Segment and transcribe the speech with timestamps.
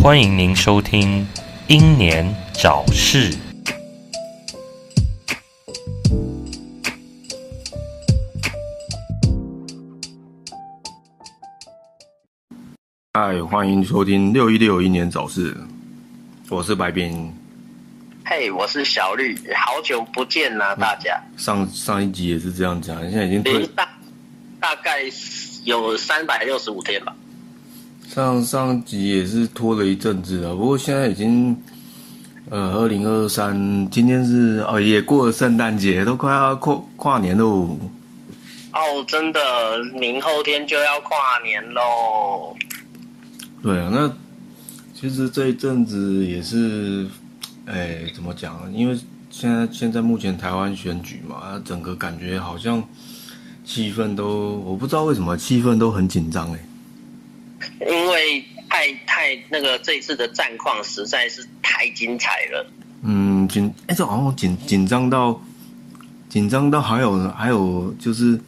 [0.00, 1.26] 欢迎您收听
[1.66, 3.32] 《英年早逝》。
[13.12, 15.54] 嗨，欢迎收听六一六英年早逝，
[16.48, 17.34] 我是白冰。
[18.24, 21.20] 嘿，我是小绿，好久不见啦，大家。
[21.36, 23.88] 上上一集也是这样讲，现在已经退大
[24.60, 25.00] 大概
[25.64, 27.14] 有三百六十五天吧。
[28.08, 31.54] 上上集也是拖了一阵子了，不过现在已经
[32.48, 33.54] 呃二零二三，
[33.90, 37.78] 今天是哦也过了圣诞节，都快要跨跨年喽。
[38.72, 39.40] 哦，真的，
[40.00, 42.56] 明后天就要跨年喽。
[43.62, 44.10] 对啊，那
[44.94, 47.06] 其实这一阵子也是，
[47.66, 48.72] 哎，怎么讲？
[48.72, 48.98] 因为
[49.30, 52.82] 现在现在目前台湾选举嘛，整个感觉好像
[53.64, 56.58] 气氛都，我不知道为什么气氛都很紧张哎。
[57.80, 62.70] 因为太太那个这一次的战况实在是太精彩了。
[63.02, 65.40] 嗯，紧哎，这好像紧紧张到
[66.28, 68.38] 紧张到还有还有就是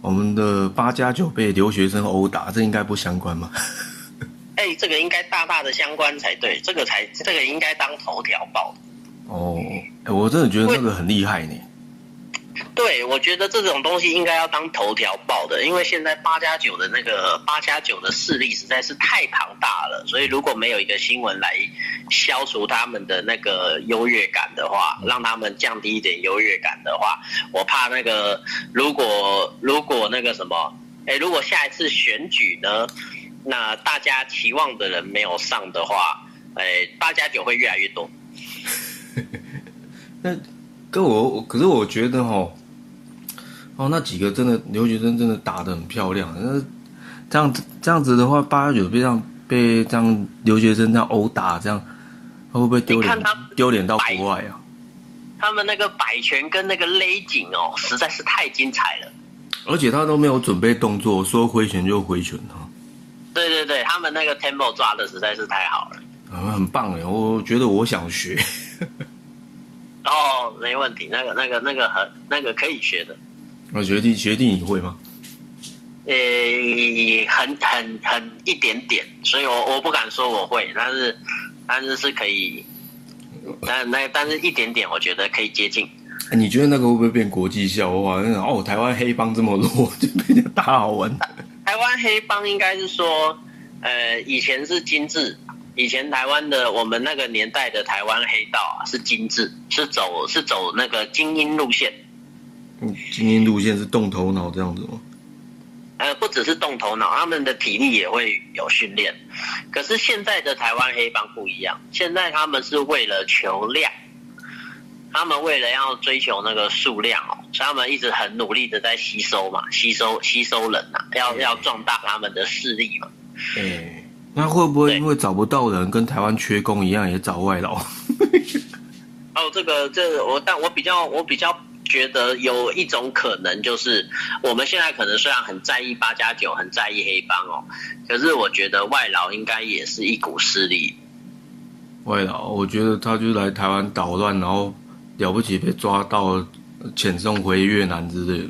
[0.00, 3.50] 我们的八加九被留学生殴打，这应该不相关吗？
[4.56, 8.74] 哎，这个应该大大的相关才对，这个才这个应该当头条报。
[9.28, 9.58] 哦，
[10.04, 11.54] 哎，我真的觉得那个很厉害呢。
[12.74, 21.56] 对，我觉得这种东西应该要当头条报的，因为现在八加九的那个八加九的势力实在是太庞大了，所以如果没有一个新闻来
[22.10, 27.20] 消除他们的那个优越感的话，让他们降低一点优越感的话，
[27.52, 30.74] 我怕那个如果如果那个什么，
[31.06, 32.86] 哎，如果下一次选举呢？
[33.44, 36.22] 那大家期望的人没有上的话，
[36.54, 38.08] 哎，八加九会越来越多。
[40.22, 40.30] 那
[40.92, 42.46] 跟我，可是我觉得哈，
[43.76, 46.30] 哦，那几个真的留学生真的打的很漂亮。
[46.38, 46.62] 那
[47.30, 51.82] 这样子这样子的话，八加九被这样被这样留学生这样殴打，这样
[52.52, 53.18] 会不会丢脸？
[53.56, 54.60] 丢脸到国外啊？
[55.38, 59.10] 他们那个摆拳跟那个勒紧哦，实在是太精彩了。
[59.64, 62.68] 而且他都没有准备动作，说挥拳就挥拳哈。
[63.32, 68.38] 对对对，他们那个 tempo 抓的实在是太好了，啊，很棒哎，我觉得我想学。
[70.04, 73.16] 哦，没问题，那个那个那个很那个可以学的。
[73.70, 74.96] 那学弟学弟你会吗？
[76.04, 76.14] 呃，
[77.28, 81.16] 很很很一点点，所以我我不敢说我会，但是
[81.66, 82.64] 但是是可以，
[83.64, 85.88] 但那但是一点点，我觉得可以接近。
[86.32, 88.16] 你觉得那个会不会变国际笑话？
[88.16, 91.16] 哦，台湾黑帮这么弱，就比较大好玩。
[91.64, 93.38] 台湾黑帮应该是说，
[93.80, 95.38] 呃，以前是精致，
[95.74, 101.92] 以前台湾的我们那个年代的台湾黑道啊是精致，是走是走那个精英路线。
[102.80, 105.00] 嗯，精英路线是动头脑这样子吗？
[105.98, 109.14] 呃，不只是动头脑，他们的体力也会有训练。
[109.70, 113.90] 可是现在的台湾黑帮不一样，现在他们是为了求量。
[115.14, 123.08] 他们为了要追求那个数量哦，所以他们一直很努力的在吸收嘛，吸收吸收人呐，要要壮大他们的势力嘛。
[123.58, 124.01] 哎，
[124.34, 127.74] 那会不会因为找不到人，跟台湾缺工一样，也找外劳？
[129.34, 134.08] 哦，这个这我，但我比较我比较觉得有一种可能，就是
[134.42, 137.64] 我们现在可能虽然很在意八加九，很在意黑帮哦，
[138.08, 140.94] 可是我觉得外劳应该也是一股势力。
[142.04, 144.74] 外劳，我觉得他就来台湾捣乱，然后。
[145.18, 146.44] 了不起，被抓到
[146.96, 148.48] 遣送回越南之类的。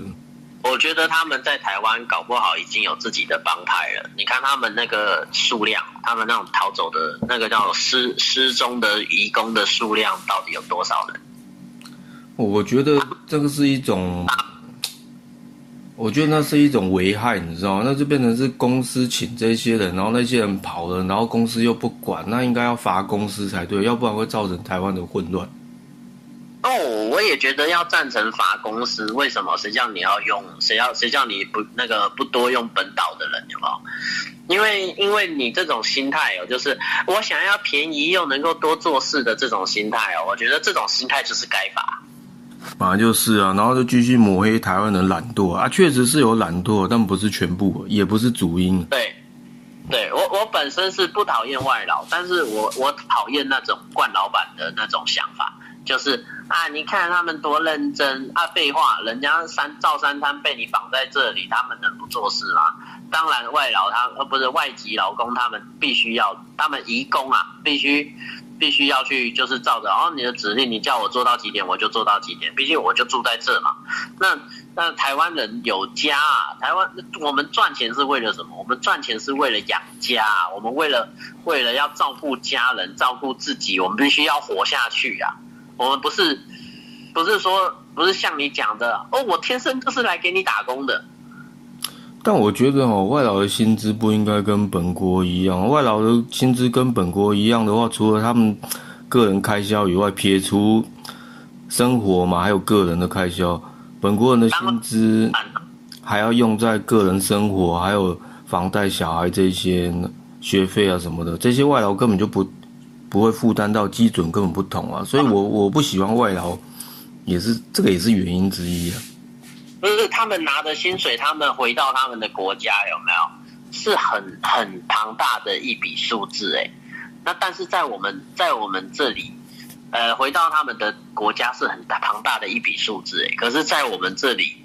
[0.65, 4.09] 我觉得他们在台湾搞不好已经有自己的帮派了。
[4.17, 11.21] 你看他们那个数量，他们那种逃走的那个叫失失踪的移工的数量到底有多少人？
[12.37, 14.27] 我觉得这个是一种，
[15.97, 17.83] 我觉得那是一种危害，你知道吗？
[17.85, 25.49] 那就变成是公司请这些人，然后那些人跑了，然后公司又不管，那应该要罚公司才对，要不然会造成台湾的混乱。
[27.27, 29.11] 也觉得要赞成罚公司。
[29.13, 29.57] 为什么？
[29.57, 30.43] 谁叫你要用？
[30.61, 30.93] 谁要？
[30.95, 33.83] 谁叫你不那个不多用本岛的人，有没有？
[34.49, 42.03] 因为因为你这种心态哦，就是我想要便宜又能够多做事的这种心态哦，我觉得这种心态就是该罚。
[42.79, 48.85] 本来就是啊，然后就继续抹黑台湾人懒惰啊，确实是有懒惰，但不是全部，也不是主因。
[48.87, 49.15] 对，
[49.91, 55.53] 对我我本身是不讨厌外劳，但是我我讨厌那种惯老板的那种想法。
[55.85, 58.47] 就是啊，你看他们多认真啊！
[58.55, 62.75] 废话，人家三赵三滩被你绑在这里，他们能不做事吗？
[63.11, 68.15] 当然，外劳他呃不是外籍劳工，他们必须要，他们移工啊，必须
[68.61, 73.75] 必须要去，就是照着哦你的指令，你叫我做到几点我就做到几点，毕竟我就住在这嘛。
[74.21, 74.39] 那
[74.75, 76.91] 那台湾人有家啊，台湾
[77.21, 78.57] 我们赚钱是为了什么？
[78.57, 80.25] 我们赚钱是为了养家，
[80.55, 81.09] 我们为了
[81.45, 85.35] 为了要照顾家人、照顾自己，我们必须要活下去啊。
[85.83, 86.39] 我们不是
[87.13, 91.05] 不是说不是像你讲的哦，我天生就是来给你打工的。
[92.23, 95.69] 但我觉得哦，外劳的薪资不应该跟本国一样。
[95.69, 98.57] 外劳的薪资跟本国一样的话，除了他们
[99.09, 100.85] 个人开销以外，撇除
[101.69, 103.61] 生活嘛，还有个人的开销。
[104.01, 105.33] 本国人的薪资
[106.01, 109.93] 还要用在个人生活，还有房贷、小孩这些
[110.41, 112.49] 学费啊什么的，这些外劳根本就不
[113.13, 115.05] 不会负担到，基准根本不同啊。
[115.05, 116.57] 所以我我不喜欢外劳，
[117.27, 118.97] 也是这个也是原因之一啊。
[119.83, 123.79] 不是他们拿的薪水，他们回到他们的国家有没有？
[123.79, 126.71] 是很很庞大的一笔数字哎。
[127.23, 129.31] 那但是在我们在我们这里。
[129.95, 134.57] 呃，回到他们的国家是很大庞大的一笔数字，哎，可是，在我们这里，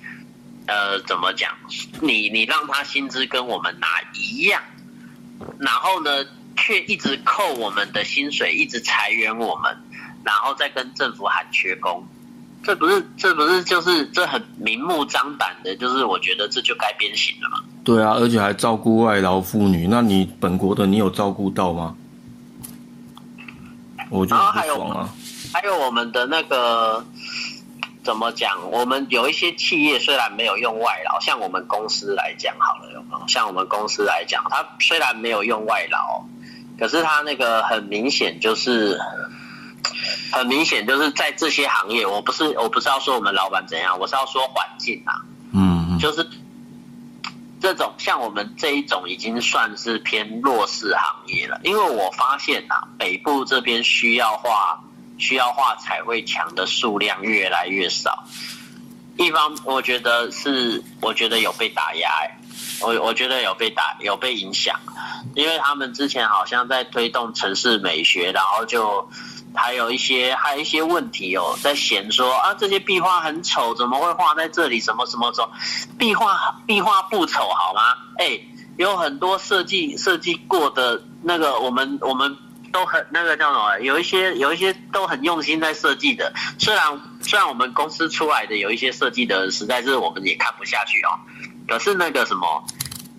[0.67, 1.51] 呃，怎么讲？
[1.99, 4.63] 你你让他薪资跟我们拿一样，
[5.59, 6.23] 然后呢，
[6.67, 9.73] 却一直扣我们的薪水，一直裁员我们，
[10.25, 12.05] 然后再跟政府喊缺工，
[12.61, 17.63] 这不是这不是就是这很明目张胆的，就是我觉得这就该鞭刑了嘛？
[17.85, 21.95] 对啊，而且还照顾外劳妇女，那你本国的你有照顾到吗？
[24.09, 25.09] 我就不爽啊！
[25.53, 27.05] 还有我们的那个
[28.03, 28.69] 怎么讲？
[28.71, 33.27] 我们有一些企业虽然没有用外劳，像我们公司来讲好了，有没有？
[33.29, 36.21] 像我们公司来讲，它虽然没有用外劳，
[36.79, 38.99] 可是他那个很明显就是
[40.31, 45.21] 很明显就是在这些行业，我不是我不是要说我们老板怎样，我是要说环境啊，
[45.53, 46.27] 嗯，就是。
[47.59, 54.79] 这种像我们这一种已经算是偏弱势行业了，因为我发现啊，北部这边需要画
[55.17, 58.25] 需要画彩绘墙的数量越来越少。
[59.17, 62.07] 一方我觉得是，我觉得有被打压，
[62.81, 64.79] 我我觉得有被打有被影响，
[65.35, 69.09] 因为他们之前好像在推动城市美学，然后就。
[69.55, 74.79] 还有一些，还有一些问题哦，在嫌说啊，这些壁画很丑，怎么会画在这里？
[74.79, 75.49] 什么什么什么？
[75.97, 77.81] 壁画壁画不丑好吗？
[78.19, 78.39] 哎，
[78.77, 82.37] 有很多设计设计过的那个，我们我们
[82.71, 83.79] 都很那个叫什么？
[83.79, 86.31] 有一些有一些都很用心在设计的。
[86.59, 91.17] 虽然虽然我们公司出来的有一些设计的，实在是我们也看不下去哦。
[91.67, 92.65] 可是那个什么，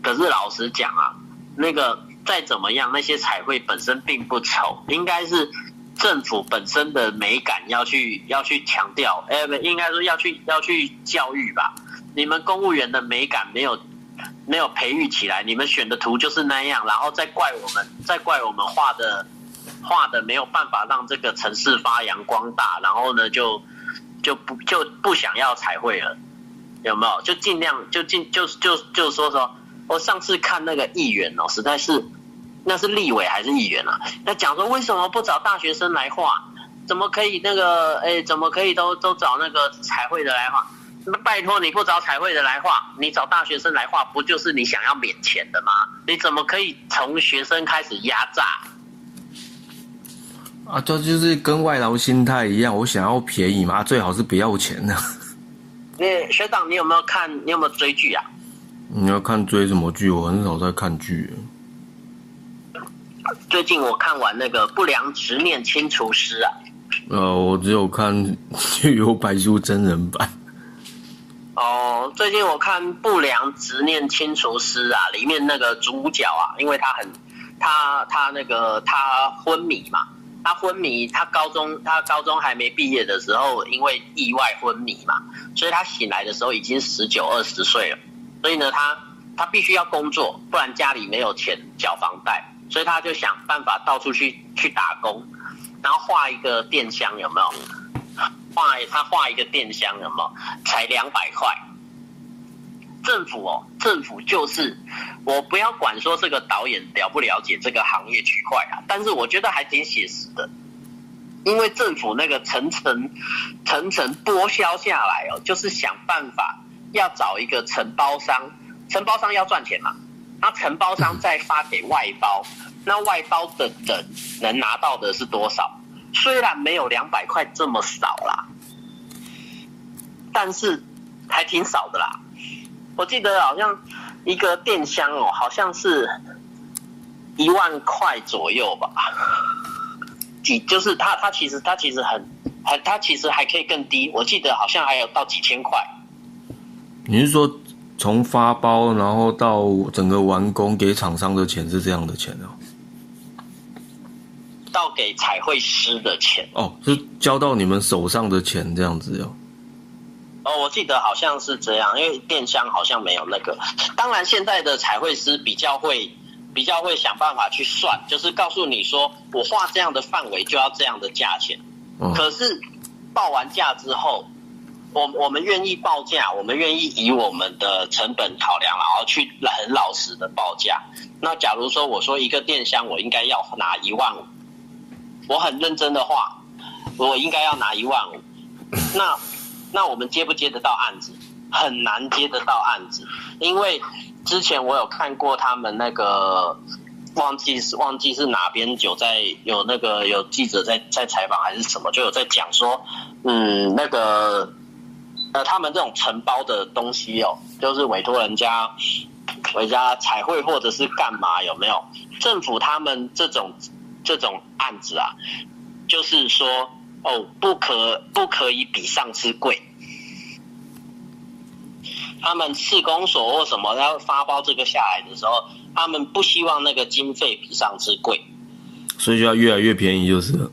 [0.03, 1.15] 可是老实讲啊，
[1.56, 5.50] 那个再怎么样，那些彩绘本身并不丑，应该是。
[5.99, 11.75] 政府本身的美感要去要去强调，哎，不，应该说要去要去教育吧。
[12.15, 13.77] 你们公务员的美感没有
[14.47, 19.27] 没有培育起来，你们选的图就是那样，然后再怪我们，再怪我们画的
[19.83, 23.61] 画的没有办法让这个城市发扬光大，然后呢就
[24.23, 26.17] 就不就不想要彩绘了，
[26.88, 27.23] 有没有？
[27.23, 29.49] 就尽量就尽就就就说说，
[29.87, 32.05] 我上次看那个议员哦，实在是。
[32.64, 33.99] 那是立委还是议员啊？
[34.26, 36.43] 那讲说为什么不找大学生来画？
[36.87, 37.99] 怎么可以那个？
[38.00, 40.67] 哎，怎么可以都都找那个彩绘的来画？
[41.06, 45.73] 那拜托你不找彩绘的来画，你找大学生来画，不就是你想要免钱的吗？
[46.06, 48.44] 你怎么可以从学生开始压榨？
[50.67, 54.95] 啊，这就是跟外劳心态一样，我想要便宜嘛，最好是不要钱的。
[55.99, 57.28] 你学长，你有没有看？
[57.45, 58.25] 你有没有追剧啊？
[58.88, 60.09] 你要看追什么剧？
[60.09, 61.35] 我很少在看剧。
[63.50, 66.52] 最近我看完那个《不良执念清除师》啊，
[67.11, 68.14] 呃，我只有看
[68.95, 70.31] 《有白书》真人版。
[71.57, 77.12] 哦，最近我看《不良执念清除师》啊，里面那个主角啊，因为他很，
[77.59, 80.07] 他他那个他昏迷嘛，
[80.49, 85.21] 他昏迷，他高中他高中还没毕业的时候，因为意外昏迷嘛，
[85.55, 87.99] 所以他醒来的时候已经十九二十岁了，
[88.40, 88.97] 所以呢，他
[89.37, 92.43] 他必须要工作，不然家里没有钱缴房贷。
[92.71, 95.23] 所以他就想办法到处去去打工，
[95.83, 97.52] 然后画一个电箱有没有？
[98.55, 100.35] 画他画一个电箱有没有？
[100.64, 101.47] 才两百块。
[103.02, 104.76] 政府哦，政府就是
[105.25, 110.49] 我不要管说这个导演了不了解这个行业区块啊，但是我觉得还挺写实的，
[111.45, 113.11] 因为政府那个层层
[113.64, 116.59] 层层剥削下来哦，就是想办法
[116.93, 118.50] 要找一个承包商，
[118.88, 119.95] 承包商要赚钱嘛。
[120.40, 122.45] 那承包商再发给外包，
[122.85, 124.09] 那外包的人
[124.40, 125.81] 能拿到的是多少？
[126.14, 128.47] 虽然没有两百块这么少啦，
[130.33, 130.83] 但是
[131.28, 132.21] 还挺少的啦。
[132.99, 133.78] 我记得好像
[134.25, 136.09] 一个电箱哦，好像是
[137.37, 138.90] 一万块左右吧。
[140.43, 142.28] 几就是它，它其实它其实很，
[142.64, 144.11] 很它其实还可以更低。
[144.12, 145.78] 我记得好像还有到几千块。
[147.05, 147.49] 你是说
[147.97, 152.50] 从发包然后到整个完工给厂商的钱是这样的钱哦？
[154.73, 159.33] 到给彩绘师的钱哦，是交到你们手上的钱这样子哦。
[160.49, 163.59] 哦，我记得好像是这样，因为电箱好像没有那个。
[163.95, 166.11] 当然，现在的彩绘师比较会，
[166.55, 171.59] 比较会想办法去算，就是告诉你说，我画这样的范围就要这样的价钱。
[172.00, 172.59] 嗯可是
[173.12, 174.25] 报完价之后，
[174.95, 180.81] 我我们愿意报价，我们愿意以我们的成本考量，然后去很老实的报价。
[181.21, 184.25] 那假如说我说一个电箱我应该要拿一万五，
[185.28, 186.38] 我很认真的话，
[186.97, 188.21] 我应该要拿一万五。
[188.95, 189.17] 那
[189.73, 191.13] 那我们接不接得到案子？
[191.51, 193.07] 很难接得到案子，
[193.41, 193.81] 因为
[194.25, 196.59] 之前我有看过他们那个。
[197.15, 202.81] 忘记是忘记是哪边有在有那个有记者在在采访还是什么，就有在讲说，
[203.25, 204.53] 嗯，那个
[205.33, 208.71] 呃，他们这种承包的东西哦，就是委托人家
[209.53, 211.83] 回家彩绘或者是干嘛有没有？
[212.21, 213.53] 政府他们这种
[214.05, 215.17] 这种案子啊，
[215.89, 216.71] 就是说
[217.02, 219.61] 哦，不可不可以比上次贵。
[222.21, 228.21] 他们市公所或什么要发包这个下来的时候，他们不希望那个经费比上次贵。
[228.99, 230.50] 所以就要越来越便宜就是了。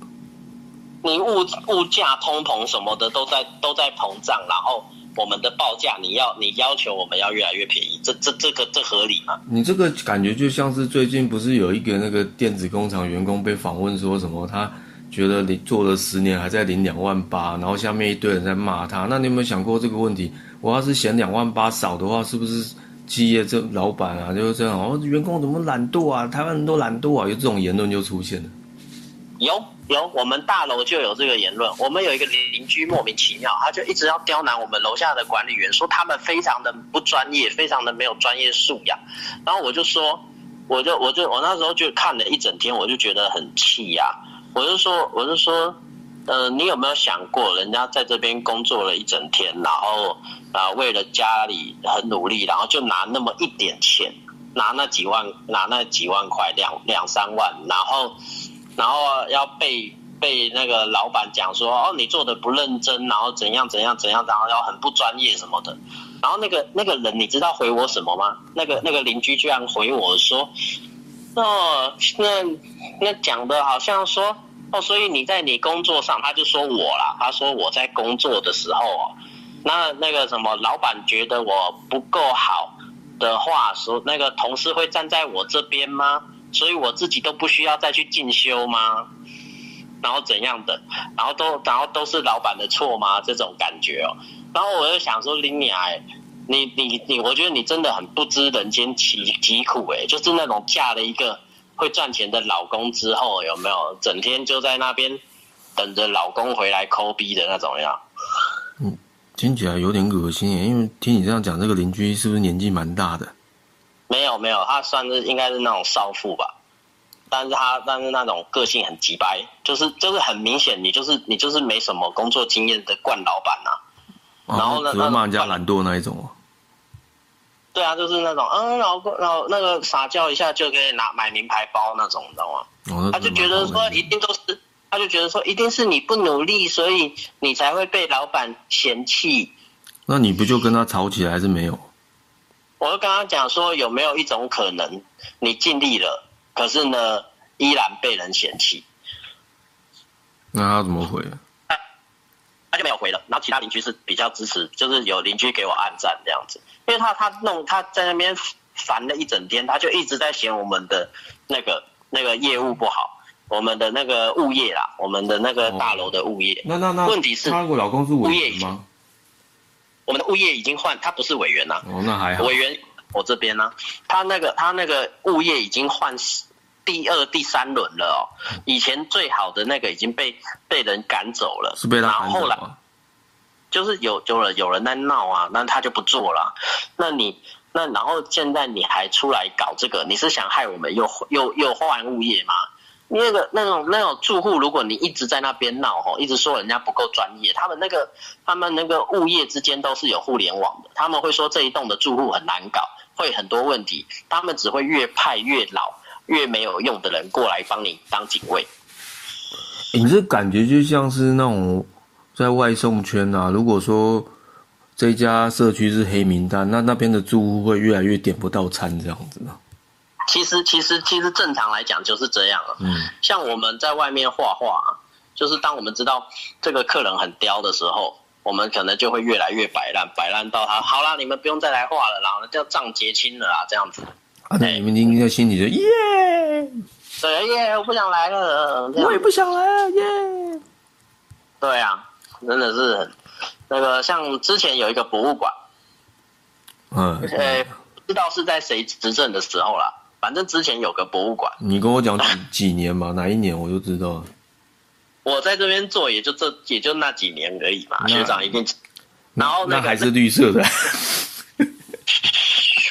[1.03, 4.85] 你物物价通膨什么的都在都在膨胀，然后
[5.15, 9.39] 我们的报价你要你要求我们要越来越便宜，这这这个这合理吗？
[9.49, 14.71] 你这个感觉就像是最近不是有一个那个电子工厂员工被访问说什么，他
[15.15, 19.07] 觉得你做了十年还在领两万八，然后下面一堆人在骂他。
[19.09, 20.29] 那你有没有想过这个问题？
[20.59, 22.75] 我要是嫌两万八少的话，是不是
[23.07, 24.77] 企业这老板啊就是这样？
[24.77, 26.27] 哦，员工怎么懒惰啊？
[26.27, 28.49] 台湾人都懒惰啊，有这种言论就出现了。
[29.39, 29.53] 有
[29.87, 31.71] 有，我们大楼就有这个言论。
[31.79, 38.99] 我们有一个邻居莫名其妙，他就一直要刁难我们楼下的管理员，说他们非常的不专业，非常的没有专业素养。
[39.45, 40.19] 然后我就说，
[40.67, 44.05] 我就我就我那时候就看了一整天，我就觉得很气呀、
[44.55, 45.75] 我就说，我就说，
[46.25, 50.17] 呃，你有没有想过，人家在这边工作了一整天，然后
[50.51, 54.11] 啊为了家里很努力，然后就拿那么一点钱，
[54.55, 58.15] 拿那几万，拿那几万块，两两三万，然后。
[58.77, 65.77] 然后要被被那个老板讲说哦你做的不认真，然后怎样怎样怎样，然后要很不专业什么的。
[66.21, 68.35] 然后那个那个人你知道回我什么吗？
[68.53, 70.49] 那个那个邻居居然回我说，
[71.35, 72.27] 哦那
[72.99, 74.35] 那讲的好像说
[74.75, 79.15] 哦，所以你在你工作上，他就说我啦，他说我在工作的时候哦，
[79.63, 82.73] 那那个什么老板觉得我不够好
[83.19, 86.21] 的话，说那个同事会站在我这边吗？
[86.51, 89.07] 所以我自己都不需要再去进修吗？
[90.01, 90.81] 然后怎样的？
[91.17, 93.21] 然后都然后都是老板的错吗？
[93.21, 94.17] 这种感觉哦。
[94.53, 95.87] 然后我就想说，林雅，
[96.47, 101.39] 你你你，我觉得你真的很不知人间疾疾苦哎，就是那种嫁了一个
[101.75, 105.19] 会赚钱的老公之后，有没有整天就在那边
[105.75, 107.99] 等着老公回来抠逼的那种呀？
[108.79, 108.97] 嗯？
[109.35, 113.27] 听起来有点恶心耶，因为听你这样讲，这个邻居是不是年纪蛮大的？
[114.07, 116.55] 没有没有，他算是应该是那种少妇吧，
[117.29, 123.71] 但是他但是那种个性很急掰，就是就是很明显，你就是你就是没什么工作经验的惯老板呐、
[124.45, 126.29] 啊然后呢只会骂人家那懒惰那一种哦。
[127.75, 132.65] 对啊，就是那种嗯，老公老那个撒娇一下就可以拿买名牌包那种，你知道吗？
[132.95, 139.51] 哦，他就觉得说一定都是，他就觉得说一定是你不努力，所以你才会被老板嫌弃。
[140.05, 141.77] 那你不就跟他吵起来还是没有？
[142.77, 145.01] 我就跟他讲说，有没有一种可能，
[145.39, 147.23] 你尽力了，可是呢，
[147.57, 148.85] 依然被人嫌弃？
[150.51, 151.21] 那他怎么回？
[152.75, 153.23] 他就没有回了。
[153.27, 158.35] 然后其他邻居是比较支持，就是有邻居给我按赞这样子，因为他他弄他在那边
[158.73, 161.09] 烦了一整天，他就一直在嫌我们的
[161.47, 166.61] 那个那个业务不好，我们的那个物业啦，我们的那个大楼的物业。
[166.65, 168.83] 那那那问题是她如果老公是物业员吗？
[170.03, 172.43] 我们的物业已经换，他不是委员啦、哦，那还好。
[172.43, 172.77] 委员
[173.11, 173.71] 我这边呢、
[174.07, 176.15] 他那个他那个物业已经换
[176.85, 178.21] 第二、第三轮了哦。
[178.65, 180.37] 以前最好的那个已经被
[180.67, 182.77] 被人赶走了，是被他然后后来赶走啊？
[183.71, 186.53] 就是有有人有人在闹啊，那他就不做了。
[186.95, 187.41] 那你
[187.73, 192.53] 那然后现在你还出来搞这个，你是想害我们又又又换物业吗？
[193.07, 198.09] 那个那种那种住户，如果你一直在那边闹吼，一直说人家不够专业，他们那个
[198.45, 202.81] 他们那个物业之间都是有互联网的，他们会说这一栋的住户很难搞，
[203.15, 205.93] 会很多问题，他们只会越派越老、
[206.27, 208.65] 越没有用的人过来帮你当警卫。
[209.93, 211.85] 你这感觉就像是那种
[212.33, 214.25] 在外送圈啊，如果说
[214.95, 219.57] 这家社区是黑名单，那那边的住户会越来越点不到餐这样子呢？
[220.27, 222.75] 其实其实其实正常来讲就是这样啊。
[222.79, 224.99] 嗯像我们在外面画画啊，
[225.35, 226.27] 就是当我们知道
[226.61, 234.01] 这个客人很刁的时候，我们可能就会越来越摆烂，摆烂到他好啦，你们不用再来画了啦，叫账结清了啦，这样子。
[234.49, 235.81] 啊，那你们应该心里就耶，
[237.21, 238.87] 对耶，我不想来了。
[238.89, 240.01] 我也不想来了耶。
[241.59, 242.07] 对啊，
[242.47, 243.11] 真的是很
[243.67, 245.51] 那个，像之前有一个博物馆，
[246.91, 247.63] 嗯，呃，
[248.05, 252.25] 不知道是在谁执政的时候啦，反正之前有个博物馆，你跟我讲几
[252.67, 254.25] 几年嘛，哪一年我就知道了。
[255.23, 258.63] 我在这边做也就这也就那几年而已嘛，那学长一定。
[259.33, 260.63] 然后那个那还是绿色的，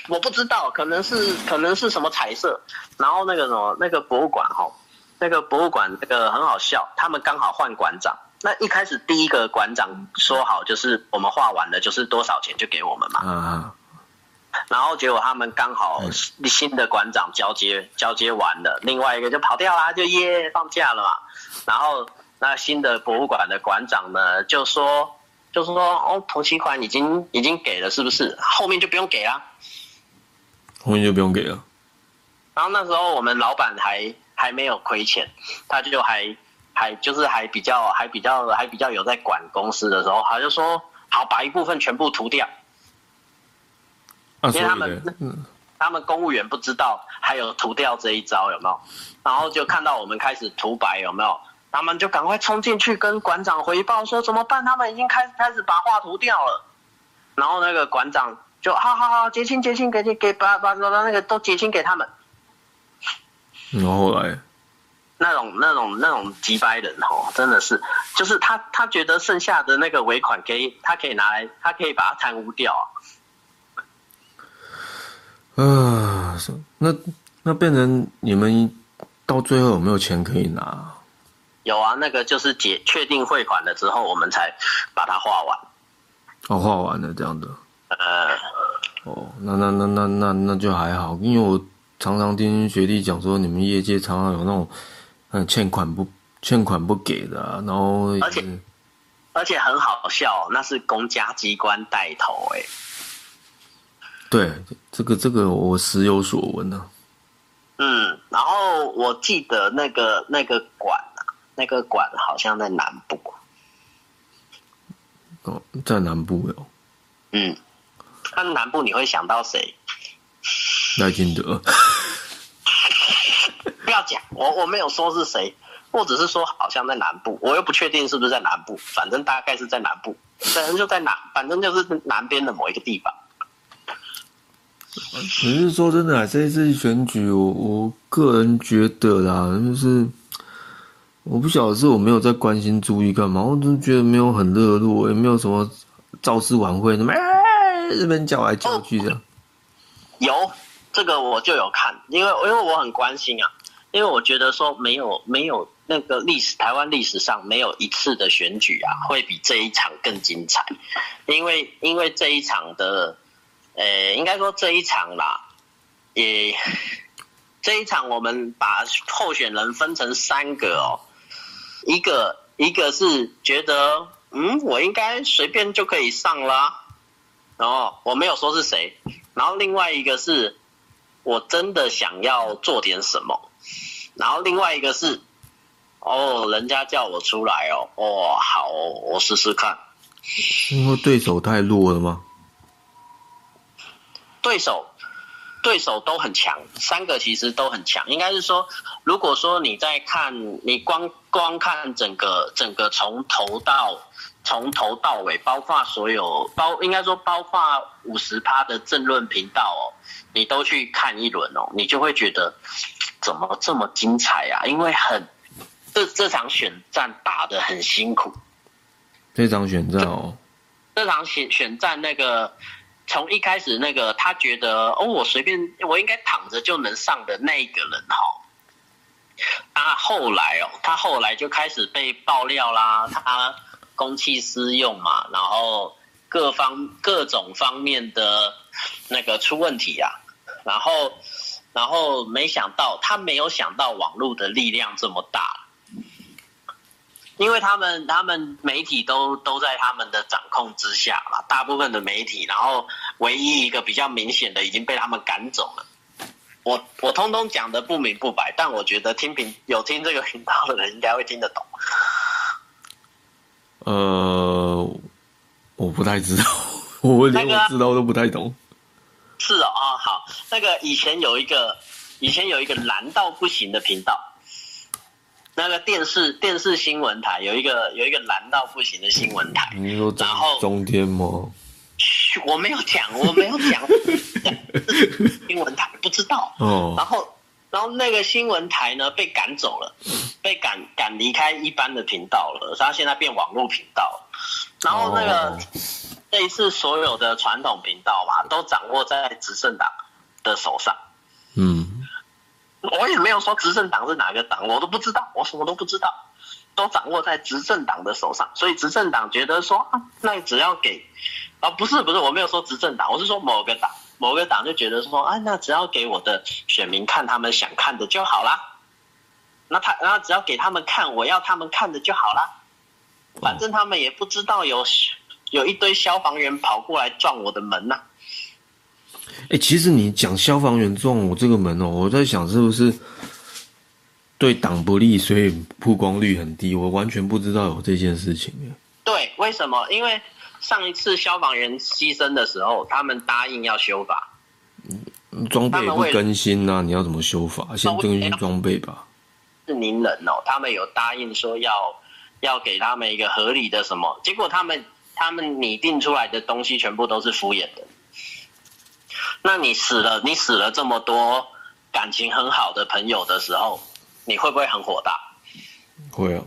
[0.08, 2.60] 我不知道，可能是可能是什么彩色。
[2.98, 4.70] 然后那个什么那个博物馆哈，
[5.18, 8.16] 那个博物馆那个很好笑，他们刚好换馆长。
[8.42, 13.72] 那一开始第一个馆长说好就是我们画完了就是多少钱就给我们嘛，啊，
[14.68, 16.02] 然后结果他们刚好
[16.44, 21.10] 新的馆长交接交接完了，另外一个就跑掉啦，就耶放假了嘛。
[21.64, 22.06] 然后
[22.38, 25.10] 那新的博物馆的馆长呢就说
[25.50, 28.36] 就说哦头期款已经已经给了是不是？
[28.42, 29.42] 后面就不用给啦。
[30.84, 31.58] 后面就不用给了。
[32.54, 35.28] 然后那时候我们老板还还没有亏钱，
[35.66, 36.36] 他就还
[36.72, 42.46] 还就是还比较还比较还比较有在管公司的时候，他就说好把一部分全部涂掉。
[44.40, 45.44] 啊，因为他们，嗯，
[45.78, 48.80] 他们公务员不知道还有涂掉这一招有没有？
[49.22, 51.40] 然后就看到我们开始涂白有没有？
[51.72, 54.64] 他们就赶快冲进去跟馆长回报说怎么办？
[54.64, 56.64] 他们已经开始开始把画涂掉了。
[57.34, 62.08] 然后那个馆长就好好好结清结清给你给把把把那个都结清给他们。
[63.72, 64.38] 然后后来，
[65.18, 67.78] 那种那种那种急掰人哦，真的是，
[68.16, 72.82] 就是他他觉得剩下的那个尾款可以，他可以拿来，他可以把它贪污掉啊。
[75.62, 76.38] 啊，
[76.78, 76.94] 那
[77.42, 78.74] 那变成你们
[79.26, 80.90] 到最后有没有钱可以拿？
[81.64, 84.54] 有啊，那个就是结确定汇款了之后，我们才
[84.94, 85.58] 把它画完。
[86.48, 87.46] 哦，画完了这样的。
[87.88, 88.34] 呃，
[89.04, 91.62] 哦，那那那那那那就还好，因为我
[91.98, 94.68] 常常听学弟讲说，你们业界常常有那种，
[95.30, 96.06] 嗯，欠款不
[96.42, 98.44] 欠款不给的、啊，然后而且
[99.32, 102.62] 而且很好笑，那是公家机关带头哎、
[104.30, 104.50] 对
[104.90, 106.86] 这个这个我时有所闻啊。
[107.78, 113.20] 嗯，然后我记得那个那个馆啊，那个馆好像在南部。
[115.42, 116.66] 哦，在南部有
[117.32, 117.56] 嗯，
[118.36, 119.74] 那南部你会想到谁？
[120.98, 121.60] 赖金德，
[123.84, 125.54] 不要讲，我我没有说是谁，
[125.90, 133.12] 我只是说好像在南部，我又不确定是不是在南部，反正大概是在南部，反正就在南，反正就是南边的某一个地方。
[134.94, 140.06] 可是说真的啊，这一次选举，我我个人觉得啦，就是
[141.24, 145.68] 我不晓得是我没有在关心注意干嘛，我就觉得没有很热络，也没有什么
[146.22, 147.18] 造势晚会，什么哎
[147.90, 149.20] 这边叫来叫去的。
[150.18, 150.50] 有
[150.92, 153.50] 这个我就有看，因为因为我很关心啊，
[153.90, 160.64] 因为我觉得说没有没有那个历史台湾历史上没有一次的选举啊会比这一场更精彩，
[161.26, 163.18] 因为因为这一场的，
[163.74, 165.40] 呃，应该说这一场啦，
[166.14, 166.56] 也
[167.60, 171.00] 这一场我们把候选人分成三个哦，
[171.86, 176.83] 一个一个是觉得嗯我应该随便就可以上啦、
[177.56, 178.96] 然后我没有说是谁，
[179.34, 180.58] 然后另外一个是
[181.22, 183.50] 我真的想要做点什么，
[184.14, 185.20] 然后另外一个是
[186.00, 189.78] 哦，人家叫我出来哦，哦，好哦，我试试看。
[190.70, 192.22] 因为对手太弱了吗？
[194.40, 194.86] 对手
[195.62, 198.06] 对手都很强，三个其实都很强。
[198.08, 198.68] 应该是说，
[199.02, 203.98] 如果说你在看，你光光看整个整个从头到
[204.44, 207.60] 从头到尾，包括所有包，应该说包括
[208.04, 209.82] 五十趴的政论频道哦，
[210.34, 212.54] 你都去看一轮哦，你就会觉得
[213.22, 214.66] 怎么这么精彩啊？
[214.66, 215.26] 因为很
[215.94, 218.32] 这这场选战打得很辛苦。
[219.32, 220.36] 这场选战哦，
[220.94, 222.54] 这场选选战那个，
[223.06, 228.16] 从一开始那个他觉得哦，我随便我应该躺着就能上的那一个人哈，
[229.72, 233.54] 他后来哦，他后来就开始被爆料啦，他
[233.94, 235.96] 公器私用嘛，然后
[236.28, 238.52] 各方各种方面的
[239.08, 240.10] 那个出问题啊，
[240.64, 241.12] 然后
[241.72, 245.60] 然后没想到他没有想到网络的力量这么大。
[247.36, 252.86] 因为他们他们媒体都都在他们的掌控之下嘛，大部分的媒体，然后
[253.18, 255.84] 唯一一个比较明显的已经被他们赶走了。
[256.62, 261.66] 我我通通讲的不明不白，但我觉得听频有听这个频道的人应该会听得懂。
[263.84, 264.90] 呃，
[265.76, 266.44] 我不太知道，
[267.02, 268.54] 我连我知道都不太懂。
[269.38, 271.76] 是哦，啊好，那个以前有一个
[272.20, 274.18] 以前有一个蓝到不行的频道。
[275.56, 281.48] 那个电视电视新闻台有一个有一个蓝到不行的新闻台，你说然后中天吗？
[282.46, 283.80] 我没有讲，我没有讲
[285.46, 286.52] 新闻台不知道。
[286.58, 287.24] 哦，然后
[287.74, 289.92] 然后那个新闻台呢被赶走了，
[290.40, 294.30] 被赶赶离开一般的频道了，他现在变网络频道了。
[294.80, 295.58] 然后那个、哦
[296.30, 299.88] 这一次所有的传统频道嘛，都掌握在执政党
[300.42, 300.96] 的手上。
[301.56, 302.04] 嗯，
[302.82, 306.12] 我也没有说执政党是哪个党，我都不知道，我什么都不知道，
[306.74, 308.50] 都掌握在执政党的手上。
[308.54, 311.06] 所以执政党觉得说，啊、那只要给，
[311.60, 313.88] 啊，不是不是，我没有说执政党，我是说某个党，
[314.24, 318.58] 某个党就觉得说，啊，那只要给我的选民看他们想看的就好啦。
[319.68, 322.62] 那他，然后只要给他们看我要他们看的就好啦。
[323.42, 324.82] 反正他们也不知道有
[325.50, 328.00] 有一堆消防员跑过来撞我的门呐、
[329.50, 332.90] 哎、其实你讲消防员撞我这个门哦，我在想是不是
[334.38, 336.74] 对党不利，所以曝光率很低。
[336.74, 338.70] 我完全不知道有这件事情耶。
[339.04, 339.86] 对，为什么？
[339.90, 340.18] 因为
[340.64, 344.30] 上一次消防员牺牲的时候，他们答应要修法，
[345.50, 347.76] 装备也不更新呐、你要怎么修法？
[347.76, 349.04] 先更新装备吧。
[349.66, 351.94] 是宁人哦，他们有答应说要
[352.40, 357.86] 要给他们一个合理的什么，结果他们他们拟定出来的东西全部都是敷衍的。
[359.42, 361.46] 那你死了，你死了这么多
[361.92, 363.80] 感情很好的朋友的时候，
[364.24, 365.20] 你会不会很火大？
[366.10, 366.42] 会啊，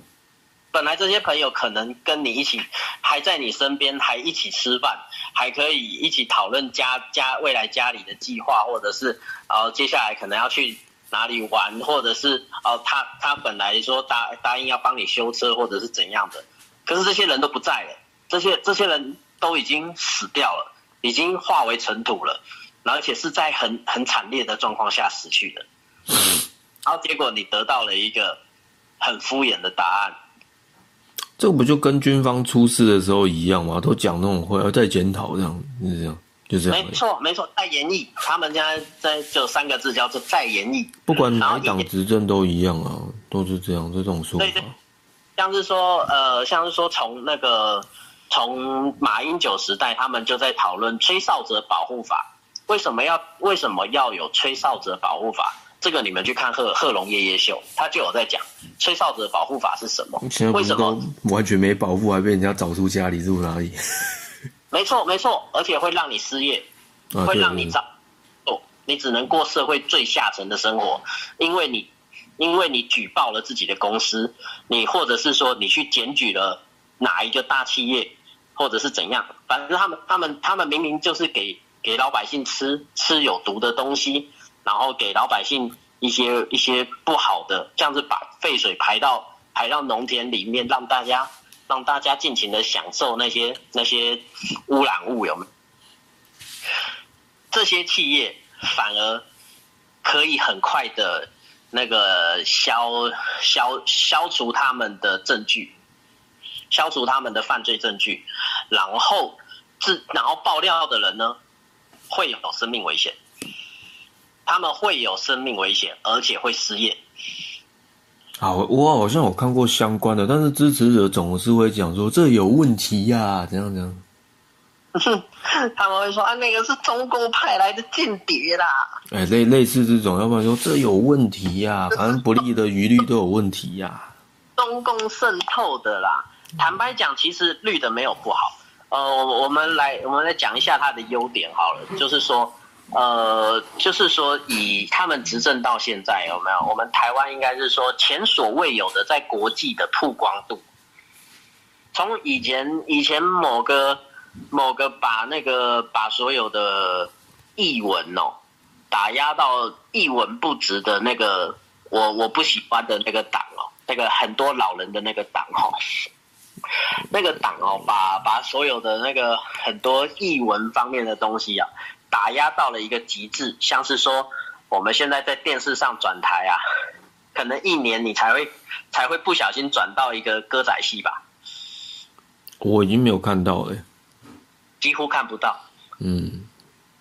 [0.71, 2.61] 本来这些朋友可能跟你一起，
[3.01, 4.99] 还在你身边，还一起吃饭，
[5.33, 10.77] 还可以一起讨论家家未来家里的计划，或者是呃接下来可能要去
[11.09, 16.43] 哪里玩，或者是哦、他他本来说答答应要帮你修车，或者是怎样的，
[16.85, 22.41] 可是这些人都不在了，这些这些人都已经死掉了，已经化为尘土了，
[22.83, 25.65] 而且是在很很惨烈的状况下死去的，
[26.85, 28.37] 然后结果你得到了一个
[28.99, 30.13] 很敷衍的答案。
[31.37, 33.79] 这不就跟军方出事的时候一样吗？
[33.79, 36.17] 都讲那种会要再检讨这样，是这样，
[36.49, 36.85] 就这样。
[36.85, 40.87] 没错，没错，再演绎，他们现在在就三个字叫做再演绎。
[41.05, 42.97] 不管哪一党执政都一样啊，
[43.29, 44.67] 都是这样，这种说法对对法。
[45.37, 47.85] 像是说，呃，像是说从那个
[48.31, 55.53] 从马英九时代，他们就在讨论吹哨者保护法，为什么要为什么要有吹哨者保护法？
[55.79, 58.41] 这个你们去看贺贺龙夜夜秀，他就有在讲
[58.79, 60.19] 吹哨子的保护法是什么
[60.51, 60.99] 为什么？
[61.25, 63.71] 完全没保护，还被人家找出家里住哪里？
[64.69, 66.61] 没错，没错，而且会让你失业，
[67.25, 67.79] 会让你找
[68.45, 70.99] 哦，你只能过社会最下层的生活，
[71.37, 71.89] 因为你
[72.37, 74.33] 因为你举报了自己的公司，
[74.67, 76.61] 你或者是说你去检举了
[76.97, 78.11] 哪一个大企业，
[78.53, 84.29] 或者是怎样，反正他们他们他们明明就是给给老百姓吃吃有毒的东西，
[84.67, 91.25] 然后给老百姓一些一些不好的，这样子把废水排到排到农田里面，让大家
[91.69, 94.19] 让大家尽情的享受那些那些
[94.65, 95.51] 污染物，有没有？
[97.49, 98.35] 这些企业
[98.75, 99.23] 反而
[100.03, 101.29] 可以很快的
[101.71, 105.73] 那个消消消除他们的证据，
[106.69, 108.25] 消除他们的犯罪证据，
[108.67, 109.37] 然后
[109.79, 111.37] 自然后爆料的人呢
[112.09, 113.15] 会有生命危险，
[114.47, 116.97] 他们会有生命危险，而且会失业。
[118.39, 123.95] 啊，我我好像有看过相关的，但是支持者总是会讲说这有问题呀、怎样怎样。
[125.75, 128.65] 他们会说啊，那个是中共派来的间谍啦。
[129.11, 134.01] 哎，类类似这种，要不然说这有问题呀、 反正不利的余律都有问题呀、
[134.55, 136.25] 中共渗透的啦。
[136.57, 138.57] 坦白讲，其实绿的没有不好。
[138.89, 142.51] 呃，我我们来我们来讲一下它的优点好了，就是说，
[142.91, 146.69] 呃，就是说以他们执政到现在有没有？
[146.69, 150.61] 我们台湾应该是说前所未有的在国际的曝光度。
[151.93, 153.99] 从以前以前某个
[154.49, 157.09] 某个把那个把所有的
[157.55, 158.33] 译文哦
[158.89, 161.57] 打压到一文不值的那个
[161.89, 165.73] 我我不喜欢的那个党哦，那个很多老人的那个党哦，
[167.09, 171.67] 那个党哦，把把所有的那个很多译文方面的东西啊，
[172.09, 174.29] 打压到了一个极致，像是说
[174.69, 176.55] 我们现在在电视上转台啊，
[177.33, 178.51] 可能一年你才会
[178.91, 181.23] 才会不小心转到一个歌仔戏吧，
[182.59, 183.75] 我已经没有看到了。
[184.79, 185.59] 几乎看不到，
[185.99, 186.45] 嗯，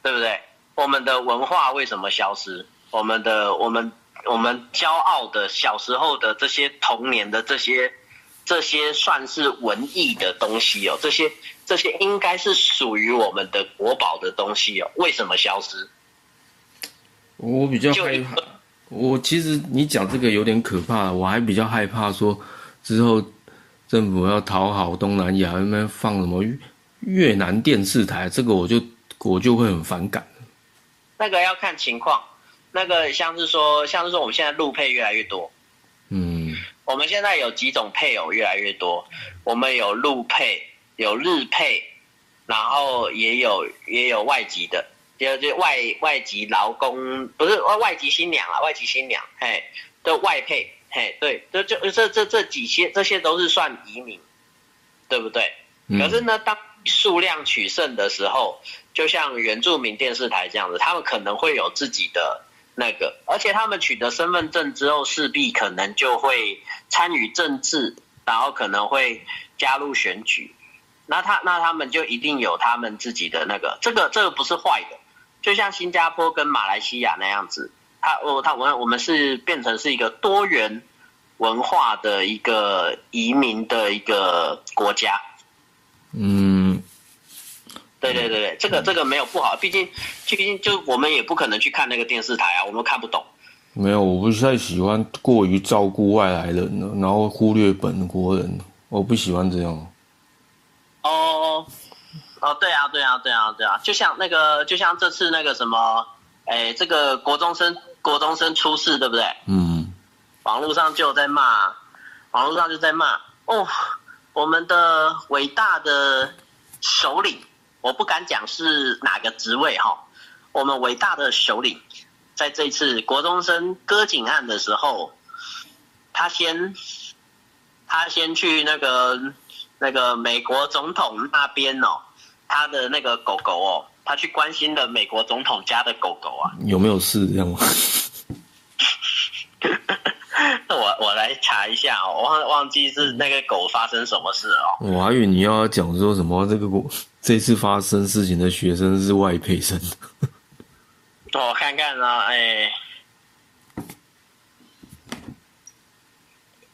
[0.03, 0.40] 对不对？
[0.75, 2.66] 我们的文化为什么消失？
[2.90, 3.92] 我们的我们
[4.25, 7.92] 我们骄傲的小时候的这些童年的这些
[8.47, 11.31] 这些算是文艺的东西哦，这些
[11.67, 15.87] 这些应该是属于我们的国宝的东西哦，为什么消失？
[17.37, 18.37] 我比较害怕。
[18.89, 22.41] 我其实你讲这个有点可怕，我还比较害怕说
[22.85, 23.21] 之后
[23.89, 26.57] 政府要讨好东南亚，那边放什么越
[27.01, 28.81] 越南电视台，这个我就
[29.19, 30.25] 我就会很反感。
[31.19, 32.23] 那个要看情况，
[32.71, 35.51] 那个像是说，像是说我们现在路配越来越多，
[36.11, 36.46] 嗯
[36.87, 39.07] 我们现在有几种配偶越来越多，
[39.42, 40.62] 我们有陆配，
[40.94, 41.83] 有日配，
[42.46, 44.87] 然后也有也有外籍的，
[45.18, 49.64] 就就外外籍劳工，不是外外籍新娘啊，外籍新娘，嘿，
[50.05, 54.20] 的外配，嘿，对，这就这这这几些这些都是算移民，
[55.09, 55.53] 对不对？
[55.88, 58.61] 嗯可是呢，当数量取胜的时候，
[58.94, 62.44] 就像原住民电视台这样子，他们可能会有自己的
[62.79, 69.25] 那个，而且他们取得身份证之后，势必可能就会参与政治，然后可能会
[69.57, 70.55] 加入选举。
[71.07, 74.99] 那他那他们就一定有他们自己的那个，这个这个不是坏的，
[75.41, 80.83] 就像新加坡跟马来西亚那样子，他我他我我们是变成是一个多元
[81.39, 85.19] 文化的一个移民的一个国家。
[86.12, 86.83] 嗯，
[88.12, 89.88] 对对对对，这个这个没有不好，毕竟
[90.27, 93.25] 毕竟就我们也不可能去看那个电视台啊，我们看不懂。
[93.73, 99.87] 没有，我不太喜欢过于照顾外来人了，然后忽略本国人，我不喜欢这样。
[101.03, 101.64] 哦
[102.40, 106.07] 哦，对啊对啊对啊对啊，就像那个就像这次那个什么，
[106.47, 109.25] 哎，这个国中生国中生出事，对不对？
[109.47, 109.92] 嗯，
[110.45, 111.73] 网络上就有在骂，
[112.31, 113.14] 网络上就在骂
[113.45, 113.66] 哦，
[114.33, 116.33] 我们的伟大的
[116.81, 117.38] 首领，
[117.87, 119.96] 我不敢讲是哪个职位哈，
[120.51, 121.81] 我们伟大的首领，
[122.35, 125.12] 在这次国中生割颈案的时候，
[126.12, 126.75] 他先
[127.87, 129.33] 他先去那个
[129.79, 132.01] 那个美国总统那边哦，
[132.49, 136.51] 他的那个狗狗哦，他去关心了美国总统家的狗狗啊。
[136.64, 137.61] 有没有事这样吗？
[140.68, 140.75] 我
[141.07, 144.77] 我来查一下哦，我忘忘记是那个狗发生什么事哦。
[144.81, 146.85] 我还以为你要讲说什么这个狗
[147.22, 149.81] 这次发生事情的学生是外配生。
[151.33, 152.70] 我看看啊，哎，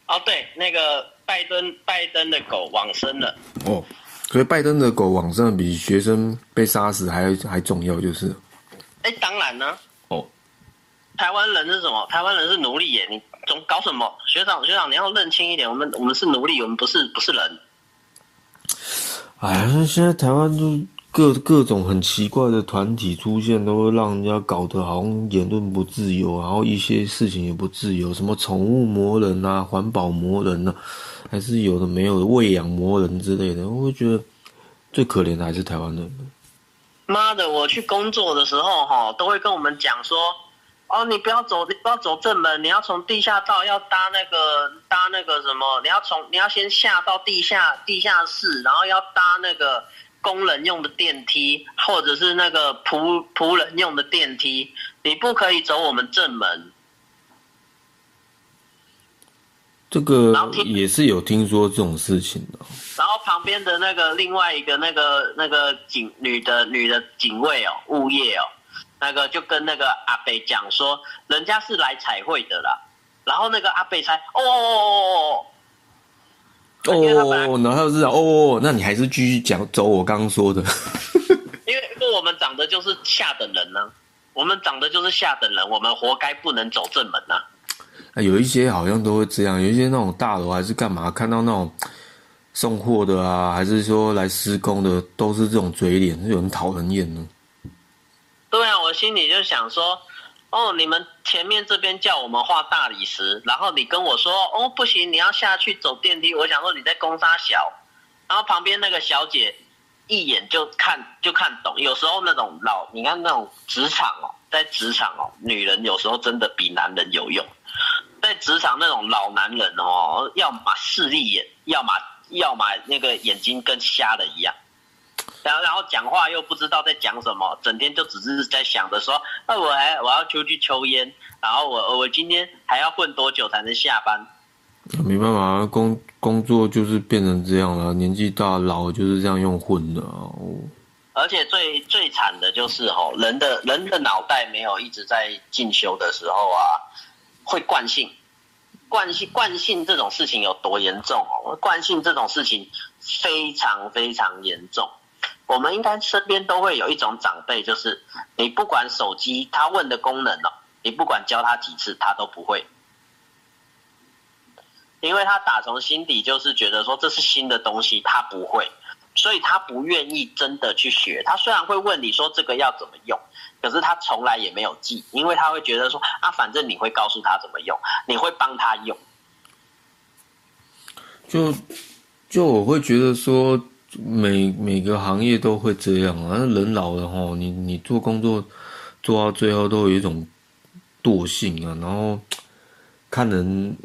[0.06, 3.34] 哦对，那个拜登拜登的狗往生了。
[3.64, 3.84] 哦，
[4.30, 8.34] 所以拜登的狗往生比学生被杀死还还重要，就是
[9.02, 9.76] 哎，当然呢。
[10.08, 10.24] 哦，
[11.16, 12.06] 台湾人是什么？
[12.08, 13.06] 台湾人是奴隶耶！
[13.10, 13.20] 你
[13.52, 14.10] 总搞什么？
[14.26, 17.58] 学长学长，你要认清一点，我们我们是奴隶，我们不是不是人。
[19.40, 30.74] 哎呀，现在台湾就各各种很奇怪的团体出现，都会让人家搞得好像言论不自由，然后一些事情也不自由，什么宠物魔人啊、环保魔人啊，
[31.30, 34.18] 还是有的没有的喂养魔人之类的，我会觉得
[34.94, 36.10] 最可怜的还是台湾人。
[37.04, 40.16] 妈的，我去工作的时候哈，都会跟我们讲说，
[40.92, 49.82] 哦，你不要走，你不要走正门，你要从地下道要搭那个搭那个什么，你要从你要先下到地下地下室，然后要搭那个
[50.20, 54.70] 工人用的电梯，或者是那个仆仆人用的电梯，
[55.02, 56.70] 你不可以走我们正门。
[59.88, 62.58] 这个也是有听说这种事情的。
[62.98, 68.44] 然后旁边的那个另外一个那个那个警女的女的警卫哦，物业哦，
[69.02, 72.80] 那个就跟那个阿北讲说，人家是来彩绘的啦。
[73.24, 75.46] 然后那个阿北才哦哦哦
[76.86, 80.62] 哦因为他本来哦，然后是哦，那你还是继续讲走我刚刚说的。
[81.66, 83.90] 因为因为我们长得就是下等人呢、
[84.34, 87.34] 我们长得就是下等人，我们活该不能走正门呐、
[88.14, 91.72] 啊，有一些好像都会这样，有一些那种大楼还是干嘛，看到那种
[92.52, 97.20] 送货的啊，还是说来施工的，都是这种嘴脸，是很讨人厌的。
[98.52, 99.98] 对啊，我心里就想说，
[100.50, 106.34] 哦，你们前面这边叫我们画大理石，然后你跟我说，哦，不行，你要下去走电梯。
[106.34, 107.72] 我想说你在攻杀小，
[108.28, 109.56] 然后旁边那个小姐
[110.06, 111.80] 一眼就看就看懂。
[111.80, 117.42] 有时候那种老，你看那种职场哦，在职场哦，女人有时候真的比男人有用。
[118.20, 121.94] 在职场那种老男人哦，要么势利眼，要么
[122.28, 124.54] 要么那个眼睛跟瞎的一样。
[125.42, 134.26] 然后然后讲话又不知道在讲什么，整天就只是在想着说，那我还我要出去抽烟，然后我我今天还要混多久才能下班？
[135.04, 140.26] 没办法，工工作就是变成这样了，年纪大老就是这样用混的啊。
[141.14, 146.64] 而且最最惨的就是吼，人的人的脑袋没有一直在进修的时候啊，
[147.44, 148.10] 会惯性，
[148.88, 151.54] 惯性惯性这种事情有多严重哦？
[151.60, 154.90] 惯性这种事情非常非常严重。
[155.46, 158.02] 我们应该身边都会有一种长辈，就是
[158.36, 160.52] 你不管手机他问的功能哦，
[160.82, 162.66] 你不管教他几次，他都不会，
[165.00, 168.70] 因为他打从心底就是觉得说这是新的东西，他不会。
[169.14, 171.22] 所以他不愿意真的去学。
[171.22, 173.20] 他虽然会问你说这个要怎么用，
[173.60, 177.78] 可是他从来也没有记，因为他会觉得说啊，反正你会告诉他怎么用，
[178.08, 178.96] 你会帮他用。
[181.28, 181.52] 就
[182.30, 183.62] 就我会觉得说，
[183.98, 186.38] 每每个行业都会这样啊。
[186.38, 188.44] 人老了吼，你你做工作
[189.02, 190.26] 做到最后都有一种
[191.02, 191.76] 惰性啊。
[191.80, 192.18] 然后
[193.10, 193.76] 看人，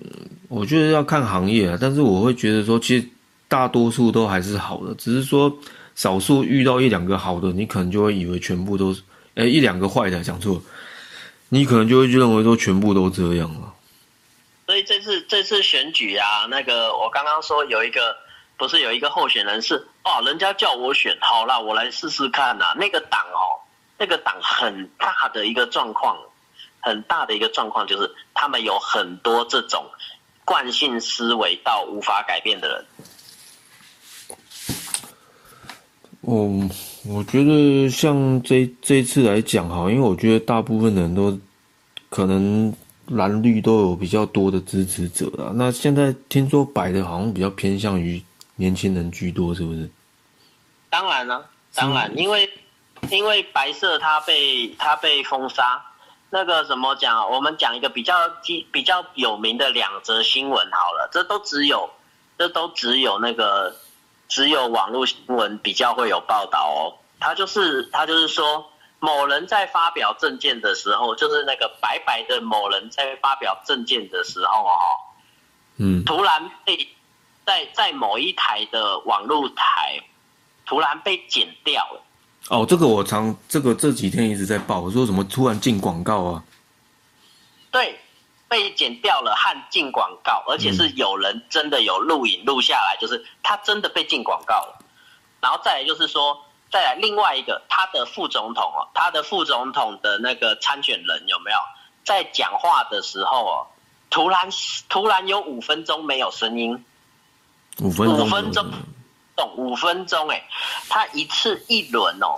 [0.48, 1.78] 我觉得要看行业啊。
[1.80, 3.08] 但是我会觉得说，其实。
[3.50, 5.58] 大多数都还是好的，只是说
[5.96, 9.02] 少数遇到一两个好的，你可能就会以为全部都是，
[9.36, 10.62] 哎，一两个坏的讲错，
[11.48, 13.74] 你可能就会认为说全部都这样了。
[14.66, 18.18] 所以这次这次选举啊，那个我刚刚说有一个，
[18.58, 22.74] 不是有一个候选人是哦，人家叫我选，好啦，我来试试看呐。
[22.78, 23.60] 那个党哦，
[23.98, 26.18] 那个党很大的一个状况，
[26.80, 29.86] 很大的一个状况就是他们有很多这种
[30.46, 32.86] 惯性思维到无法改变的人。
[36.22, 36.70] 哦，
[37.06, 41.38] 我觉得像这这次来讲哈，因为我觉得大部分人都
[42.10, 42.74] 可能
[43.08, 45.52] 蓝绿都有比较多的支持者啊。
[45.54, 48.24] 那现在听说白的好像比较偏向于
[48.56, 49.90] 年轻人居多，是不是？
[50.98, 52.52] 当然了，当然，因为
[53.10, 55.86] 因为白色它被它被封杀，
[56.30, 57.30] 那个怎么讲？
[57.30, 61.90] 我们讲一个比较基比较有名的两则新闻好了，这都只有
[62.38, 63.76] 这都只有那个。
[64.30, 74.76] 只有网络新闻比较会有报道哦，他就是他就是说，某人在发表证件的时候，就是那个白白的某人在发表证件的时候哦，
[75.78, 76.90] 嗯，突然被
[77.46, 80.02] 在在某一台的网络台
[80.68, 82.02] 突然被剪掉了。
[82.50, 86.44] 哦，这个我常这个这几天一直在报，说什么突然进广告啊？
[87.72, 88.00] 对。
[88.50, 94.80] 被剪掉了和进广告，而且是有人真的有录影录下来，就是他真的被进广告了。
[95.42, 101.58] 然后再来就是说，再来另外一个他的副总统哦，他的副总统的那个参选人有没有
[102.06, 103.68] 在讲话的时候哦，
[104.10, 104.48] 突然
[104.88, 106.86] 突然有五分钟没有声音，
[107.82, 108.66] 五分钟，五分钟，
[109.38, 110.44] 懂五分钟哎，
[110.90, 112.36] 他一次一轮哦，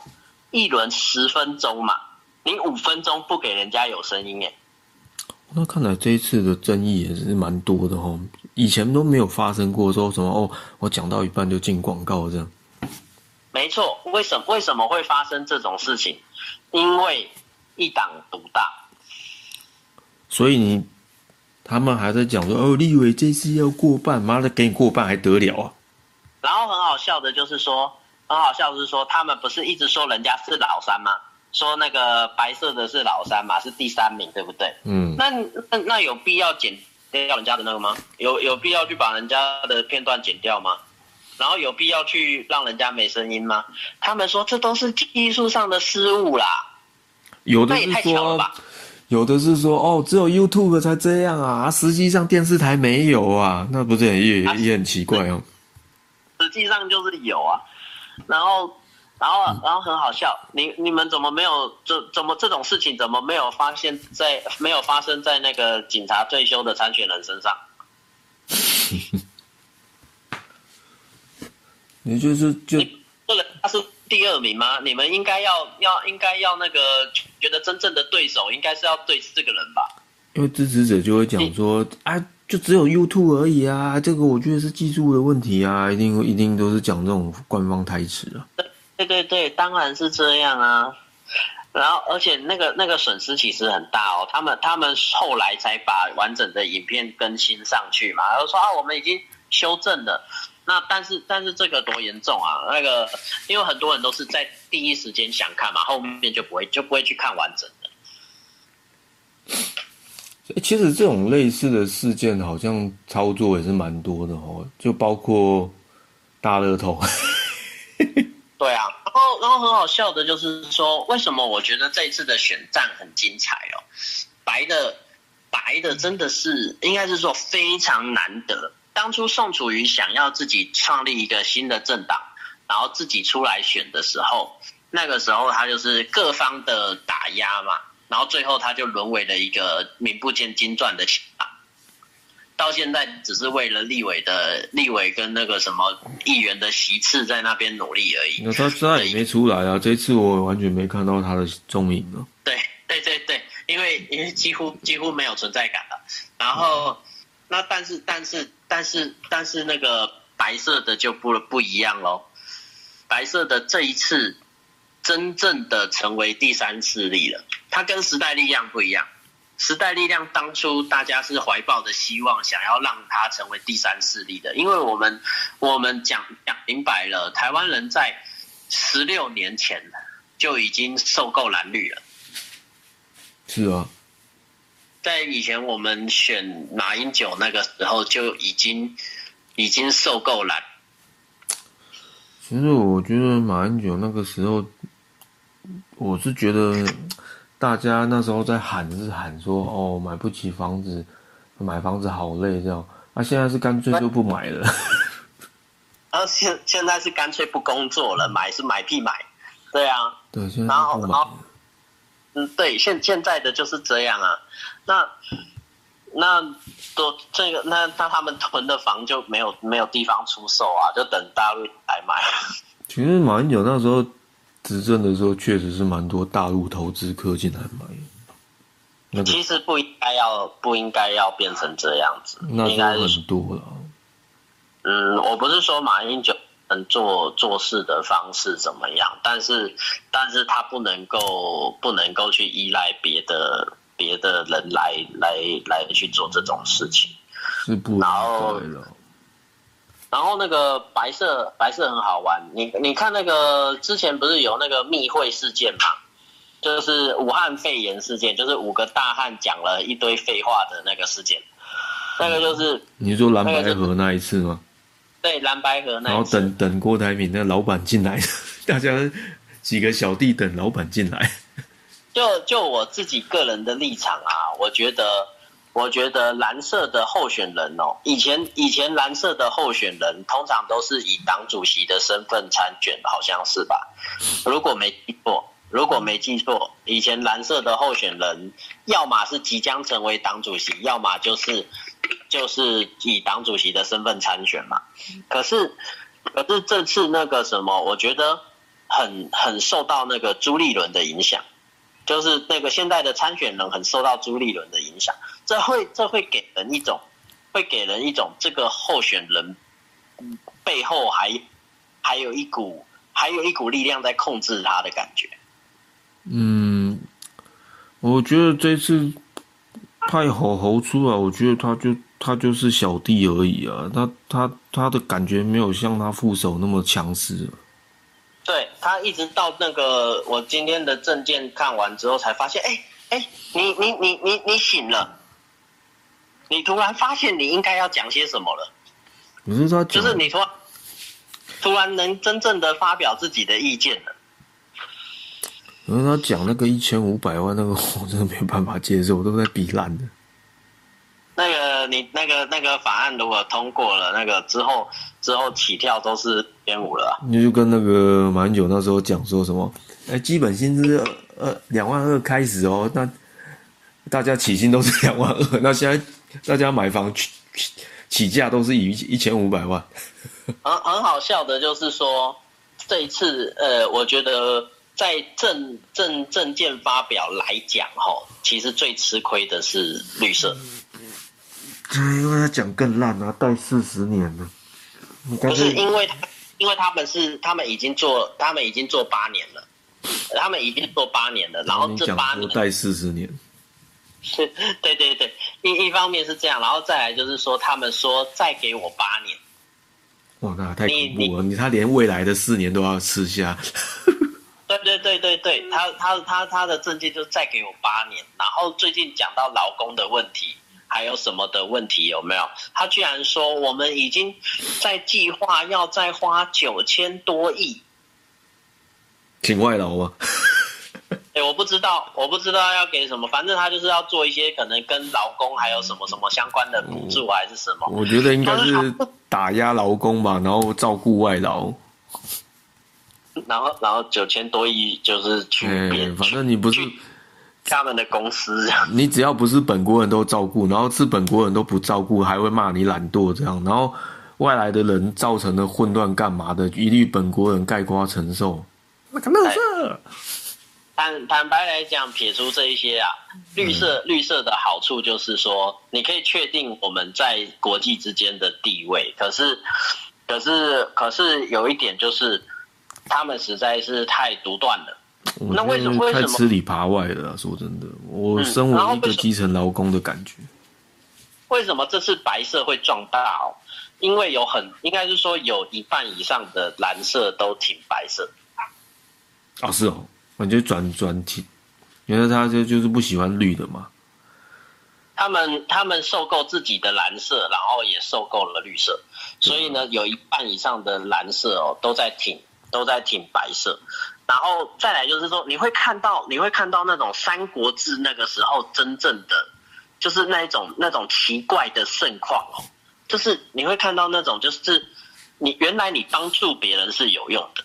[0.51, 1.95] 一轮十分钟嘛，
[2.43, 4.53] 你五分钟不给人家有声音哎。
[5.51, 8.19] 那看来这一次的争议也是蛮多的哦，
[8.53, 12.51] 以前都没有发生过说什么哦，我讲到一半就进广告这样。
[13.51, 16.19] 没错，为什么为什么会发生这种事情？
[16.71, 17.27] 因为
[17.77, 18.61] 一党独大。
[20.29, 20.85] 所以你
[21.63, 25.73] 他们还在讲说哦，立委这次要过半，妈的给你过半还得了啊？
[26.41, 27.91] 然后很好笑的就是说，
[28.27, 31.11] 很好笑的是说，他们不是一直说人家是老三吗？
[31.51, 34.73] 说那个白色的是老三嘛，是第三名，对不对？
[34.83, 35.15] 嗯。
[35.17, 35.29] 那
[35.71, 36.77] 那那有必要剪
[37.11, 37.95] 掉人家的那个吗？
[38.17, 40.77] 有有必要去把人家的片段剪掉吗？
[41.37, 43.65] 然后有必要去让人家没声音吗？
[43.99, 46.45] 他们说这都是技术上的失误啦。
[47.45, 48.51] 有的是说，
[49.07, 55.41] 有的是说哦，只有 YouTube 才这样啊，实际上电视台没有啊，那不是也也很奇怪哦。
[56.39, 57.61] 实际上就是有啊，
[58.27, 58.75] 然后。
[59.19, 67.53] 然后，然后很好笑，你你们怎么没有这怎么这种事情怎么没有发现，在没有发生在那个警察退休的参选人身上？
[72.03, 72.79] 你就是就
[73.27, 74.79] 这个他是第二名吗？
[74.79, 76.79] 你们应该要要应该要那个
[77.41, 80.01] 觉得真正的对手应该是要对这个人吧？
[80.35, 88.43] 因为支持者就会讲说，哎，就只有 YouTube 而已啊，这个我觉得是技术的问题啊，一定一定都是讲这种官方台词啊。
[88.97, 90.91] 对对对，当然是这样啊。
[91.71, 94.27] 然后，而且那个那个损失其实很大哦。
[94.31, 99.21] 他们他们后来才把完整的影片更新上去嘛，然后说啊，我们已经
[99.51, 100.27] 修正了。
[100.65, 102.65] 那但是但是这个多严重啊？
[102.71, 103.07] 那个
[103.47, 107.89] 因为很多人都是在第一时间想看嘛，后面就不会就不会去看完整的。
[110.63, 115.71] 其实这种类似的事件，好像操作也是蛮多的哦，就包括
[116.41, 116.99] 大乐透。
[118.57, 123.79] 对啊，然后然后很好笑的就是说，为什么我觉得这一次的选战很精彩哦？
[124.43, 124.95] 白的
[125.49, 128.71] 白的真的是应该是说非常难得。
[128.91, 132.19] 当初宋楚瑜想要自己创立一个新的政党，
[132.67, 137.73] 然后自己出来选的时候，那个时候他就是各方的打压嘛，
[138.09, 141.47] 然后最后他就沦为了一个名不见经传的小党。
[142.57, 148.41] 到现在只是为了立委的立委跟那个什么议员的席次在那边努力而已。
[148.43, 152.27] 那他他也没出来啊，这次我完全没看到他的踪影了。
[152.43, 156.05] 对对对对，因为因为几乎几乎没有存在感了。
[156.37, 157.01] 然后
[157.47, 162.25] 那但是但是但是但是那个白色的就不不一样喽，
[163.07, 164.35] 白色的这一次
[165.01, 169.07] 真正的成为第三势力了，它跟时代力量不一样。
[169.57, 175.19] 时代力量当初大家是怀抱的希望，想要让它成为第三势力的，因为我们
[175.59, 178.15] 我们讲讲明白了，台湾人在
[178.69, 179.91] 十六年前
[180.37, 182.01] 就已经受够蓝绿了。
[183.47, 183.89] 是啊，
[185.01, 188.95] 在以前我们选马英九那个时候就已经
[189.55, 190.63] 已经受够蓝。
[192.47, 194.65] 其实我觉得马英九那个时候，
[195.99, 196.73] 我是觉得。
[197.59, 201.05] 大家那时候在喊是喊说哦买不起房子，
[201.57, 204.65] 买房子好累这样，那现在是干脆就不买了。
[206.11, 209.11] 啊现现在是干脆不工作了，买是买屁买，
[209.73, 209.97] 对啊。
[210.31, 211.17] 对，现在不买。
[212.35, 214.39] 嗯，对，现现在的就是这样啊。
[214.85, 215.05] 那
[216.13, 216.41] 那
[216.95, 222.15] 都这个那那他们囤的房就没有没有地方出售啊，就等大陆来买。
[222.87, 224.01] 其实马英九那时候。
[224.69, 227.87] 执政的时候确实是蛮多大陆投资客进来买，
[229.09, 233.63] 那其实不应该要不应该要变成这样子，那应该很多了。
[234.83, 236.35] 嗯，我不是说马英九
[236.69, 239.75] 能做做事的方式怎么样，但是
[240.11, 247.09] 但是他不能够不能够去依赖别的别的人来来来去做这种事情，
[247.65, 247.99] 是不？
[247.99, 248.61] 然后。
[250.11, 255.85] 然后那个白色白色很好玩，你你看那个之前不是有那个密会事件嘛，
[256.61, 261.39] 就是武汉肺炎事件，就是五个大汉讲了一堆废话的那个事件，
[262.19, 264.59] 那个就是你说蓝白河那一次吗？
[265.21, 266.09] 对，蓝白河那。
[266.09, 268.19] 然后等等郭台铭那老板进来，
[268.65, 268.89] 大家
[269.61, 271.31] 几个小弟等老板进来。
[272.13, 275.03] 就就我自己个人的立场啊，我觉得。
[275.73, 283.87] 我觉得蓝色的候选人哦，以前以前蓝色的候选人通常都是以党主席的身份参选，好像是吧？
[284.45, 288.51] 如果没记错，如果没记错，以前蓝色的候选人
[288.85, 291.67] 要么是即将成为党主席，要么就是
[292.27, 294.81] 就是以党主席的身份参选嘛。
[295.27, 295.75] 可是
[296.23, 298.41] 可是这次那个什么，我觉得
[298.87, 301.43] 很很受到那个朱立伦的影响。
[302.09, 305.13] 就是那个现在的参选人很受到朱立伦的影响，
[305.45, 306.99] 这会这会给人一种，
[307.51, 309.55] 会给人一种这个候选人
[310.63, 311.39] 背后还
[312.01, 312.83] 还有一股
[313.13, 315.29] 还有一股力量在控制他的感觉。
[316.23, 316.99] 嗯，
[317.99, 319.11] 我觉得这次
[320.07, 327.47] 派猴猴出来，我觉得他就他就是小弟而已啊，他他他的感觉没有像他副手那么强势。
[328.49, 335.19] 对他一直到那个我今天的证件看完之后，才发现，哎哎，你你你你你醒了，
[336.47, 338.73] 你突然发现你应该要讲些什么了。
[339.45, 340.49] 可是说就是你说，
[341.61, 344.15] 突然能真正的发表自己的意见了。
[345.85, 350.03] 可是他讲那个一千五百万那个，我真的没有办法接受，我都在比烂的。
[351.39, 354.85] 那个你那个那个法案如果通过了，那个之后
[355.21, 357.17] 之后起跳都是千五了。
[357.25, 359.73] 你就跟那个马英九那时候讲说什么？
[360.11, 361.01] 哎，基本薪资
[361.39, 363.09] 二两万二开始哦，那
[364.09, 366.05] 大家起薪都是两万二，那现在
[366.45, 367.29] 大家买房起
[368.09, 369.81] 起价都是以一千五百万。
[370.61, 372.35] 很很好笑的就是说，
[372.85, 378.11] 这一次呃，我觉得在证证证件发表来讲，哈，
[378.43, 380.53] 其实最吃亏的是绿色。
[381.95, 384.49] 因为他讲更烂啊，待四十年了。
[385.41, 386.15] 不是因为他，
[386.57, 389.67] 因为他们是他们已经做，他们已经做八年了，
[390.39, 393.27] 他们已经做八年了，然后这八年待四十年。
[394.21, 394.45] 是，
[394.81, 399.37] 对对对，一一方面是这样，然后再来就是说，他们说再给我八年。
[400.41, 401.43] 哇，那太恐怖了！
[401.43, 403.57] 你他连未来的四年都要吃下。
[404.67, 410.55] 对对对对对，他他他他的政绩就再给我八年，然后最近讲到劳工的问题。
[410.89, 412.41] 还有什么的问题有没有？
[412.73, 414.35] 他居然说我们已经
[414.81, 417.81] 在计划要再花九千多亿
[419.41, 420.11] 请外劳吗？
[421.33, 427.87] 哎，我不知道，我不知道要给什么，反正他就是要做一些可能跟劳工还有什么什么相关的补助还是什么。
[427.91, 428.93] 我觉得应该是
[429.29, 431.71] 打压劳工吧，然后照顾外劳。
[433.47, 436.81] 然后，然后九千多亿就是去别，反正你不是
[437.69, 443.93] 他们的公司，你只要不是本国人都照顾，然后是本国人都不照顾，还会骂你懒惰这样，然后
[444.37, 448.65] 外来的人造成的混乱干嘛的，一律本国人盖瓜承受。
[449.11, 449.59] 那肯定是。
[450.95, 453.07] 坦坦白来讲，撇除这一些啊，
[453.55, 459.13] 绿色绿色的好处就是说，你可以确定我们在国际之间的地位。
[459.17, 459.57] 可是，
[460.27, 462.43] 可是，可是有一点就是。
[463.11, 464.95] 他们实在是太独断了。
[465.39, 466.11] 那为什么？
[466.11, 467.37] 太吃里扒外了。
[467.37, 470.33] 说真的，我身为一个基层劳工的感觉。
[471.49, 473.55] 为什么这次白色会壮大哦？
[473.99, 478.29] 因为有很，应该是说有一半以上的蓝色都挺白色。
[479.61, 480.05] 啊，是哦，
[480.37, 481.43] 我觉得转转挺，
[482.05, 483.87] 原来他就就是不喜欢绿的嘛。
[485.15, 489.01] 他们他们受够自己的蓝色，然后也受够了绿色，
[489.41, 492.39] 所以呢，有一半以上的蓝色哦都在挺。
[492.71, 493.79] 都在挺白色，
[494.27, 499.49] 然后再来就是说，你会看到，你会看到那种《三国志》那个时候真正的，
[499.99, 502.61] 就是那一种那种奇怪的盛况哦，
[503.07, 504.85] 就是你会看到那种，就是
[505.39, 507.63] 你原来你帮助别人是有用的。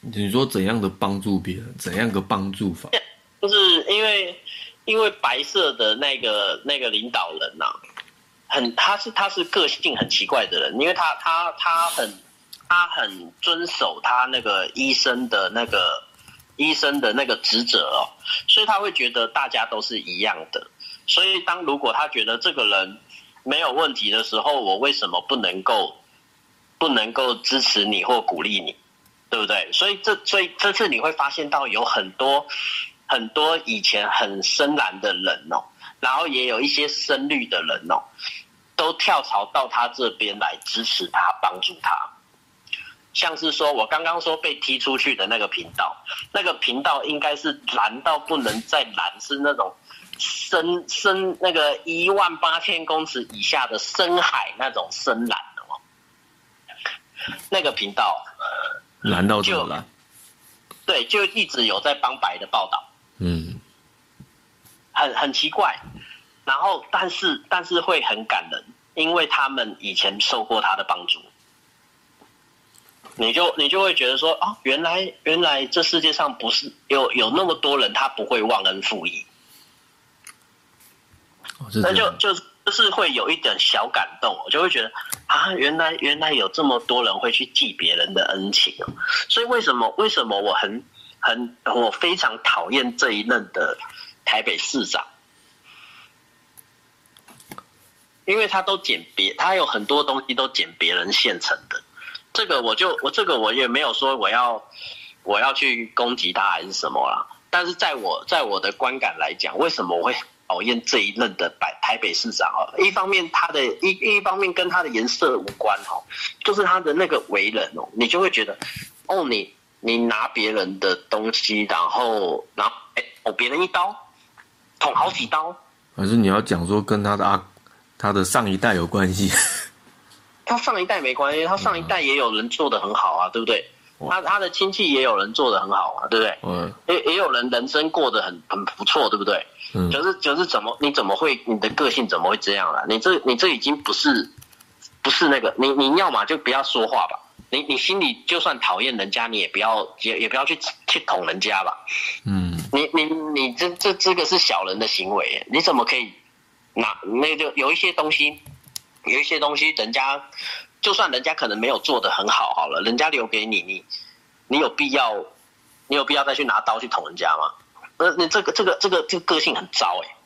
[0.00, 1.72] 你说怎样的帮助别人？
[1.78, 2.90] 怎样个帮助法？
[3.40, 4.42] 就是因为
[4.84, 7.66] 因为白色的那个那个领导人呐，
[8.48, 12.12] 很他是他是个性很奇怪的人，因为他他他很。
[12.72, 16.02] 他很遵守他那个医生的那个
[16.56, 18.08] 医生的那个职责哦，
[18.48, 20.66] 所以他会觉得大家都是一样的。
[21.06, 22.98] 所以当如果他觉得这个人
[23.42, 25.94] 没有问题的时候，我为什么不能够
[26.78, 28.74] 不能够支持你或鼓励你，
[29.28, 29.70] 对不对？
[29.70, 32.46] 所以这所以这次你会发现到有很多
[33.06, 35.62] 很多以前很深蓝的人哦，
[36.00, 38.00] 然后也有一些深绿的人哦，
[38.76, 42.08] 都跳槽到他这边来支持他，帮助他。
[43.12, 45.96] 像是说，我刚刚说被踢出去的那个频道，
[46.32, 49.74] 那个频道应该是蓝到不能再蓝，是那种
[50.18, 55.76] 深深那个一万八千公尺以下的深海那种深蓝的哦。
[57.50, 58.24] 那个频道
[59.02, 59.84] 蓝到就蓝，
[60.86, 62.82] 对，就一直有在帮白的报道，
[63.18, 63.60] 嗯，
[64.92, 65.78] 很很奇怪，
[66.44, 71.20] 然后但是但是会很感人，因为他们以前受过他的帮助。
[73.16, 79.26] 你就你就会觉得说啊，原来原来这世界上不是有有那么多人他不会忘恩负义，
[81.74, 82.32] 那就就
[82.64, 84.90] 就是会有一点小感动，我就会觉得
[85.26, 88.74] 啊，原来原来有这么多人会去记别人的恩情。
[88.78, 88.88] 哦，
[89.28, 90.82] 所以为什么为什么我很
[91.20, 93.76] 很我非常讨厌这一任的
[94.24, 95.04] 台北市长，
[98.24, 101.82] 因为他都捡别他有很多东西都捡别人现成的。
[102.32, 104.62] 这个我就我这个我也没有说我要
[105.22, 110.14] 我要去攻击他还是什么啦，但是在我在我的观感来讲，为什么我会
[110.48, 112.68] 讨厌这一任的台台北市长哦？
[112.78, 116.02] 一方面他的一一方面跟他的颜色无关哦，
[116.44, 118.56] 就是他的那个为人哦，你就会觉得
[119.06, 123.94] 哦，你你拿别人的东西，然后然后哎捅别人一刀，
[124.78, 125.56] 捅好几刀，
[125.94, 127.42] 还是你要讲说跟他的啊
[127.96, 129.30] 他的上一代有关系？
[130.52, 133.64] 他上一代没关系，他上一代也有人做的很好啊，对不对？
[134.06, 136.38] 他他的亲戚也有人做的很好啊，对不对？
[136.42, 139.46] 嗯，也也有人人生过得很很不错，对不对？
[139.74, 142.84] 嗯，就是就是怎么你怎么会你的个性怎么会这样了？
[142.86, 144.28] 你这你这已经不是
[145.00, 151.72] 不是那个你你要嘛就不要说话吧，你你心里就算讨厌人家，你也不要也也不要去去捅人家吧。
[152.26, 156.12] 嗯，你你你这这这个是小人的行为，你怎么可以
[156.74, 158.38] 拿那就有一些东西。
[159.04, 160.22] 有一些东西，人家
[160.80, 163.84] 就算人家可能没有做的很好，好了，人家留给你，你
[164.48, 165.14] 你有必要，
[165.88, 167.52] 你有必要再去拿刀去捅人家吗？
[167.98, 170.16] 呃，你这个这个这个这个个性很糟哎。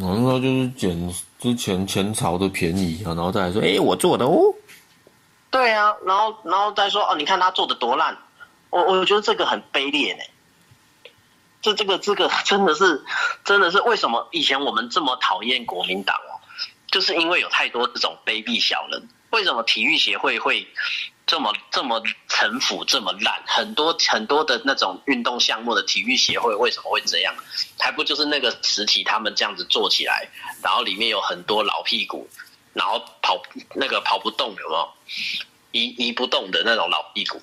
[0.00, 4.54] 我那就是捡之前前朝的便宜啊，然后再来说，哎，我做的哦。
[5.50, 8.16] 对啊，然后然后再说哦，你看他做的多烂，
[8.70, 10.20] 我我觉得这个很卑劣呢。
[11.60, 13.02] 这这个这个真的是
[13.44, 16.37] 真的是为什么以前我们这么讨厌国民党哦？
[16.90, 20.66] 就是因为有太多这种卑鄙小人，为什么体育协会会
[21.26, 23.42] 这么这么城府这么烂？
[23.46, 27.34] 很多很多的那种运动项目的体育协会为什么会这样？
[27.78, 30.26] 还不就是那个实体他们这样子做起来，
[30.62, 32.28] 然后里面有很多老屁股，
[32.72, 33.42] 然后跑
[33.74, 34.88] 那个跑不动有没有？
[35.72, 37.40] 移移不动的那种老屁股。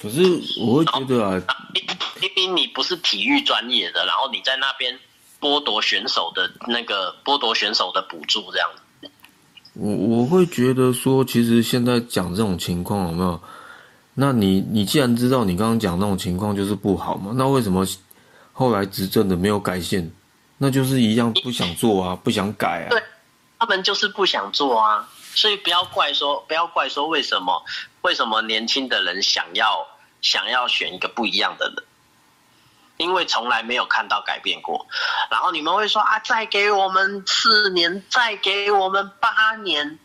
[0.00, 0.22] 可是
[0.58, 1.44] 我会觉得啊，
[2.20, 4.98] 明明你不是体育专业的，然后你在那边
[5.44, 9.10] 剥夺选手的那个剥夺选手的补助，这样子。
[9.74, 13.38] 我我会觉得说，其实现在讲这种情况有没有？
[14.14, 17.86] 那你你既然知道你刚刚讲那种情况就是不好嘛，那为什么
[18.54, 20.10] 后来执政的没有改线？
[20.56, 22.88] 那就是一样不想做啊，不想改啊。
[22.88, 23.02] 对，
[23.58, 27.62] 他们就是不想做啊，所以不要怪说，不要怪说为什么
[28.00, 29.86] 为什么年轻的人想要
[30.22, 31.84] 想要选一个不一样的人，
[32.96, 34.86] 因为从来没有看到改变过。
[35.30, 39.98] 然后你们会说啊，再给我们四年，再给我们八年。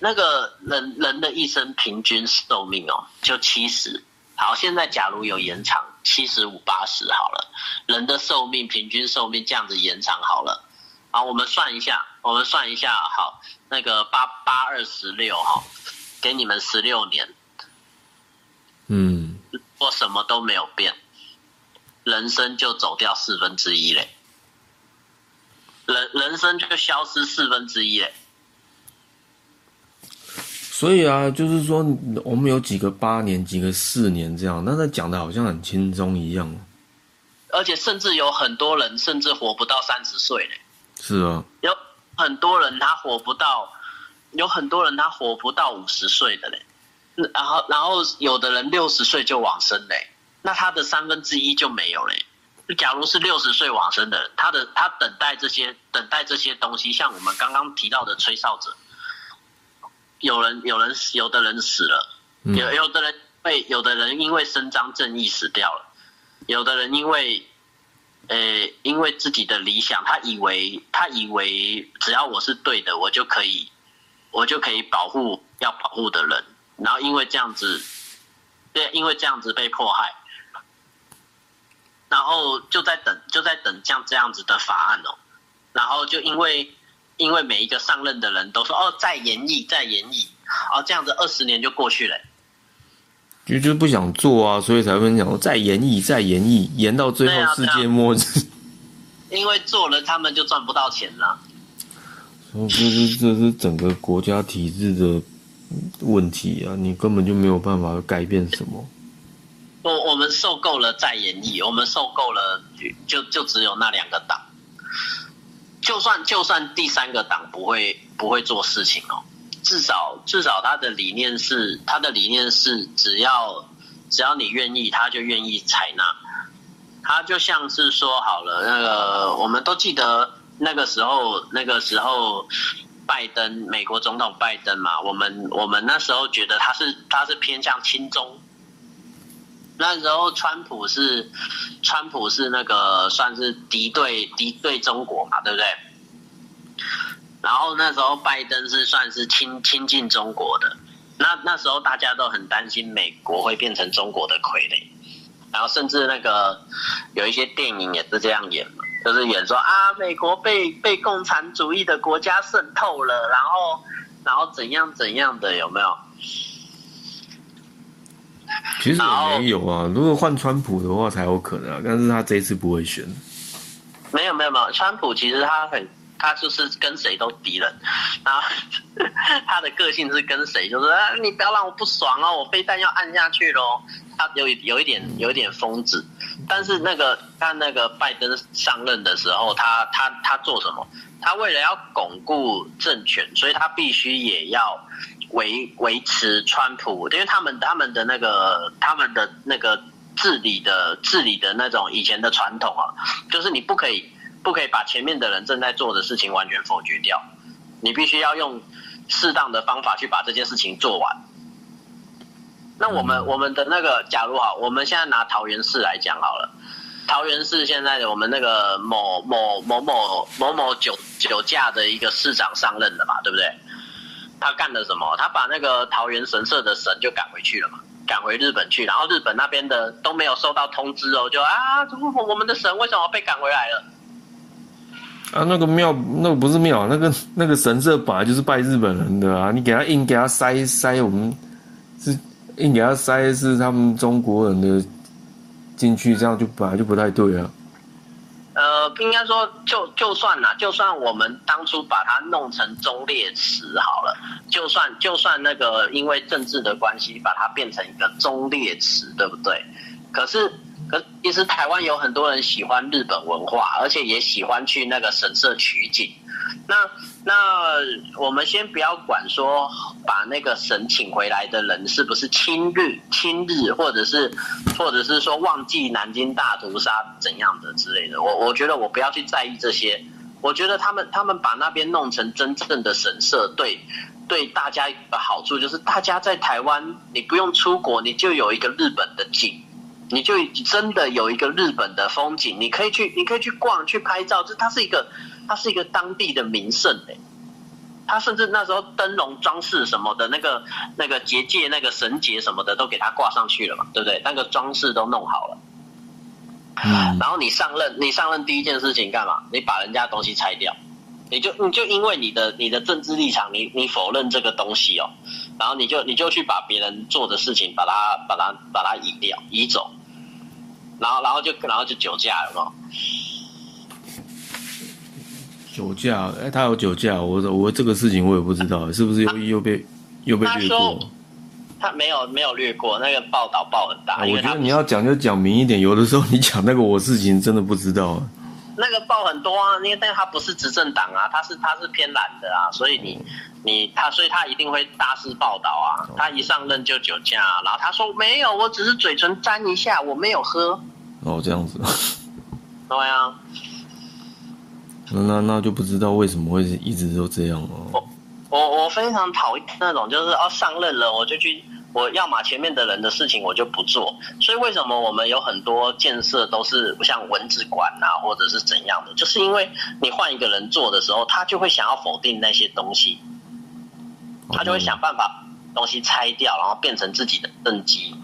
[0.00, 4.02] 那个人人的一生平均寿命哦，就七十。
[4.36, 7.50] 好，现在假如有延长，七十五、八十好了。
[7.86, 10.64] 人的寿命平均寿命这样子延长好了。
[11.10, 15.62] 好，我们算一下，我们算一下，好，那个八八二十六哈，
[16.22, 17.28] 给你们十六年。
[18.86, 19.38] 嗯。
[19.78, 20.94] 我什么都没有变，
[22.04, 24.08] 人生就走掉四分之一嘞。
[25.86, 28.12] 人人生就消失四分之一嘞。
[30.70, 31.84] 所以啊，就是说，
[32.24, 36.54] 我们有几个八年，几个四年这样，那他讲的好像很轻松一样。
[37.50, 40.60] 而且甚至有很多人甚至活不到三十岁嘞。
[41.00, 41.44] 是啊。
[41.60, 41.70] 有
[42.16, 43.72] 很多人他活不到，
[44.32, 46.60] 有很多人他活不到五十岁的嘞。
[47.32, 50.08] 然后，然后有的人六十岁就往生嘞，
[50.46, 52.26] 那他的三分之一就没有嘞。
[52.76, 58.76] 假如是六十岁往生的，他的他等待这些等待这些东西，像我们刚刚提到的吹哨者。
[60.20, 65.94] 有人，有人，有的人死了，有有的人被，有的人因为伸张正义死掉了，
[66.46, 67.46] 有的人因为，
[68.28, 68.36] 呃，
[68.82, 73.70] 因为自己的理想，他以为他以为只要我是对的，我就可以，
[74.30, 76.44] 我就可以保护要保护的人，
[76.76, 77.82] 然后因为这样子，
[78.74, 80.10] 对，因为这样子被迫害，
[82.14, 85.10] 然后就在等，就在等像这样子的法案哦，
[85.72, 86.70] 然后就因为。
[87.16, 90.26] 因为每一个上任的人都说：“哦，再延议，再延议，
[90.74, 92.16] 哦，这样子二十年就过去了。”
[93.46, 98.18] 就就不想做啊，所以才会讲再延议，再延议，延到最后世界末日。
[99.30, 101.38] 因为做了，他们就赚不到钱了。
[102.52, 105.22] 这是这是整个国家体制的
[106.00, 106.74] 问题啊！
[106.74, 108.84] 你根本就没有办法改变什么。
[109.84, 112.62] 我我们受够了再演绎，我们受够了，
[113.06, 114.40] 就就只有那两个党。
[115.82, 119.22] 就算就算第三个党不会不会做事情哦，
[119.62, 123.62] 至少至少他的理念是他的理念是只要
[124.08, 126.02] 只要你愿意，他就愿意采纳。
[127.02, 132.48] 他就像是说好了，那个我们都记得那个时候那个时候
[133.06, 138.40] 拜登美国总统拜登嘛，我们我们那时候觉得他是他是偏向亲中。
[139.76, 141.28] 那时候，川普是，
[141.82, 145.66] 川普是那个算是敌对敌对中国嘛，对不对？
[147.42, 150.76] 然后那时候拜登是算是亲亲近中国的，
[151.18, 154.86] 那那时候大家都很担心美国会变成中国的傀儡，
[155.52, 156.58] 然后甚至那个
[157.14, 163.84] 有一些电影也是这样演嘛，就是演说啊，美国被被共产主义的国家渗透了，然后
[164.24, 165.98] 然后怎样怎样的，有没有？
[168.80, 173.04] 其实也没有啊，如果换川普的话才有可能啊，但是他这次不会选。
[174.12, 175.88] 没有没有没有，川普其实他很，
[176.18, 177.72] 他就是跟谁都敌人，
[178.24, 178.40] 然后
[179.46, 183.82] 他的个性是跟谁就是啊，你不要让我不爽哦，我飞弹要按下去喽。
[184.16, 186.04] 他有有一点有一点疯子，
[186.48, 190.86] 但是那个他那个拜登上任的时候，他他他做什么？
[191.20, 194.78] 他为了要巩固政权，所以他必须也要。
[195.34, 199.82] 维维持川普，因为他们他们的那个他们的那个
[200.16, 202.94] 治理的治理的那种以前的传统啊，
[203.30, 204.08] 就是你不可以
[204.42, 207.20] 不可以把前面的人正在做的事情完全否决掉，
[207.80, 208.62] 你必须要用
[209.08, 211.16] 适当的方法去把这件事情做完。
[212.78, 216.50] 那我们我们的那个，假如好，我们现在拿桃园市来讲好了，
[217.08, 223.46] 桃园市现在的我们那个某某某某某某酒酒驾的一个市长上任了嘛，对不对？
[224.40, 225.16] 他干了什么？
[225.16, 231.48] 他把那个桃园神社的神就赶回去了嘛，赶回日本去，然后日本那边的都没有收到通知哦，就啊，
[232.28, 233.84] 我们的神为什么被赶回来了？
[235.32, 241.36] 啊，那个庙，那个不是庙，那个那个神社本来就是拜日本人的啊，你给他硬给他塞塞，我们
[241.98, 242.16] 是
[242.58, 244.86] 硬给他塞是他们中国人的
[245.76, 247.50] 进去，这样就本来就不太对啊。
[248.98, 254.16] 应该说就就算啦，就算我们当初把它弄成中列词好了，
[254.48, 259.64] 就算就算那个因为政治的关系把它变成一个中列词，对不对？
[260.12, 260.52] 可是
[261.22, 266.12] 其实台湾有很多人喜欢日本文化，而且也喜欢去那个神社取景。
[266.66, 266.76] 那
[267.24, 267.34] 那
[268.18, 269.70] 我们先不要管说
[270.06, 274.30] 把那个神请回来的人是不是亲日亲日，或者是
[274.78, 280.02] 或者是说忘记南京大屠杀怎样的之类的，我我觉得我不要去在意这些。
[280.40, 283.80] 我觉得他们他们把那边弄成真正的神社，对
[284.28, 289.62] 对大家的好处就是大家在台湾你不用出国，你就有一个日本的景，
[290.10, 290.34] 你就
[290.64, 295.06] 真的有一个日本的风景，你可以去你可以去逛去拍照，这它是一个。
[295.46, 297.18] 它是一个当地的名胜诶，
[298.06, 300.64] 他甚至那时候灯笼装饰什么的，那个
[300.96, 304.22] 那个结界、那个绳结什么的都给他挂上去了嘛，对不对？
[304.24, 305.58] 那个装饰都弄好了。
[306.82, 307.18] 嗯。
[307.20, 309.42] 然后你上任，你上任第一件事情干嘛？
[309.52, 310.74] 你把人家东西拆掉，
[311.34, 315.10] 你就你就因为你的你的政治立场，你你否认这个东西哦，
[315.58, 317.92] 然后你就你就去把别人做的事情把它
[318.28, 319.90] 把它把它移掉移走，
[321.00, 322.72] 然后然后就然后就酒驾了嘛。
[325.72, 326.30] 酒驾？
[326.40, 327.20] 哎，他有酒驾？
[327.20, 329.84] 我我这个事情我也不知道，是不是又又被
[330.22, 331.00] 又被略过？
[331.80, 334.24] 他没有没有略过，那个报道报很大。
[334.24, 338.22] 我觉得你要讲就讲明一点，有的时候你讲那个我事情真的不知道。
[338.76, 343.18] 那个报很多啊，因为但他不是执政党啊，他是他是偏蓝的啊，所以你
[343.62, 346.08] 你他所以他一定会大肆报道啊。
[346.16, 350.80] 他一上任就酒驾，然后他说没有，我只是嘴唇沾一下，我没有喝。
[351.22, 351.80] 哦，这样子。
[352.88, 353.34] 对啊。
[355.10, 357.86] 那那那就不知道为什么会一直都这样哦。
[357.92, 358.08] 我
[358.48, 361.62] 我我非常讨厌那种，就是哦上任了我就去，
[361.94, 364.14] 我要么前面的人的事情我就不做。
[364.38, 369.70] 所以为什么我们有很多建设都是不像文字馆啊，或者是怎样的，就是因为
[370.02, 373.18] 你换一个人做的时候，他就会想要否定那些东西，
[374.50, 375.42] 他就会想办法
[375.74, 378.14] 东西拆掉，然后变成自己的政绩。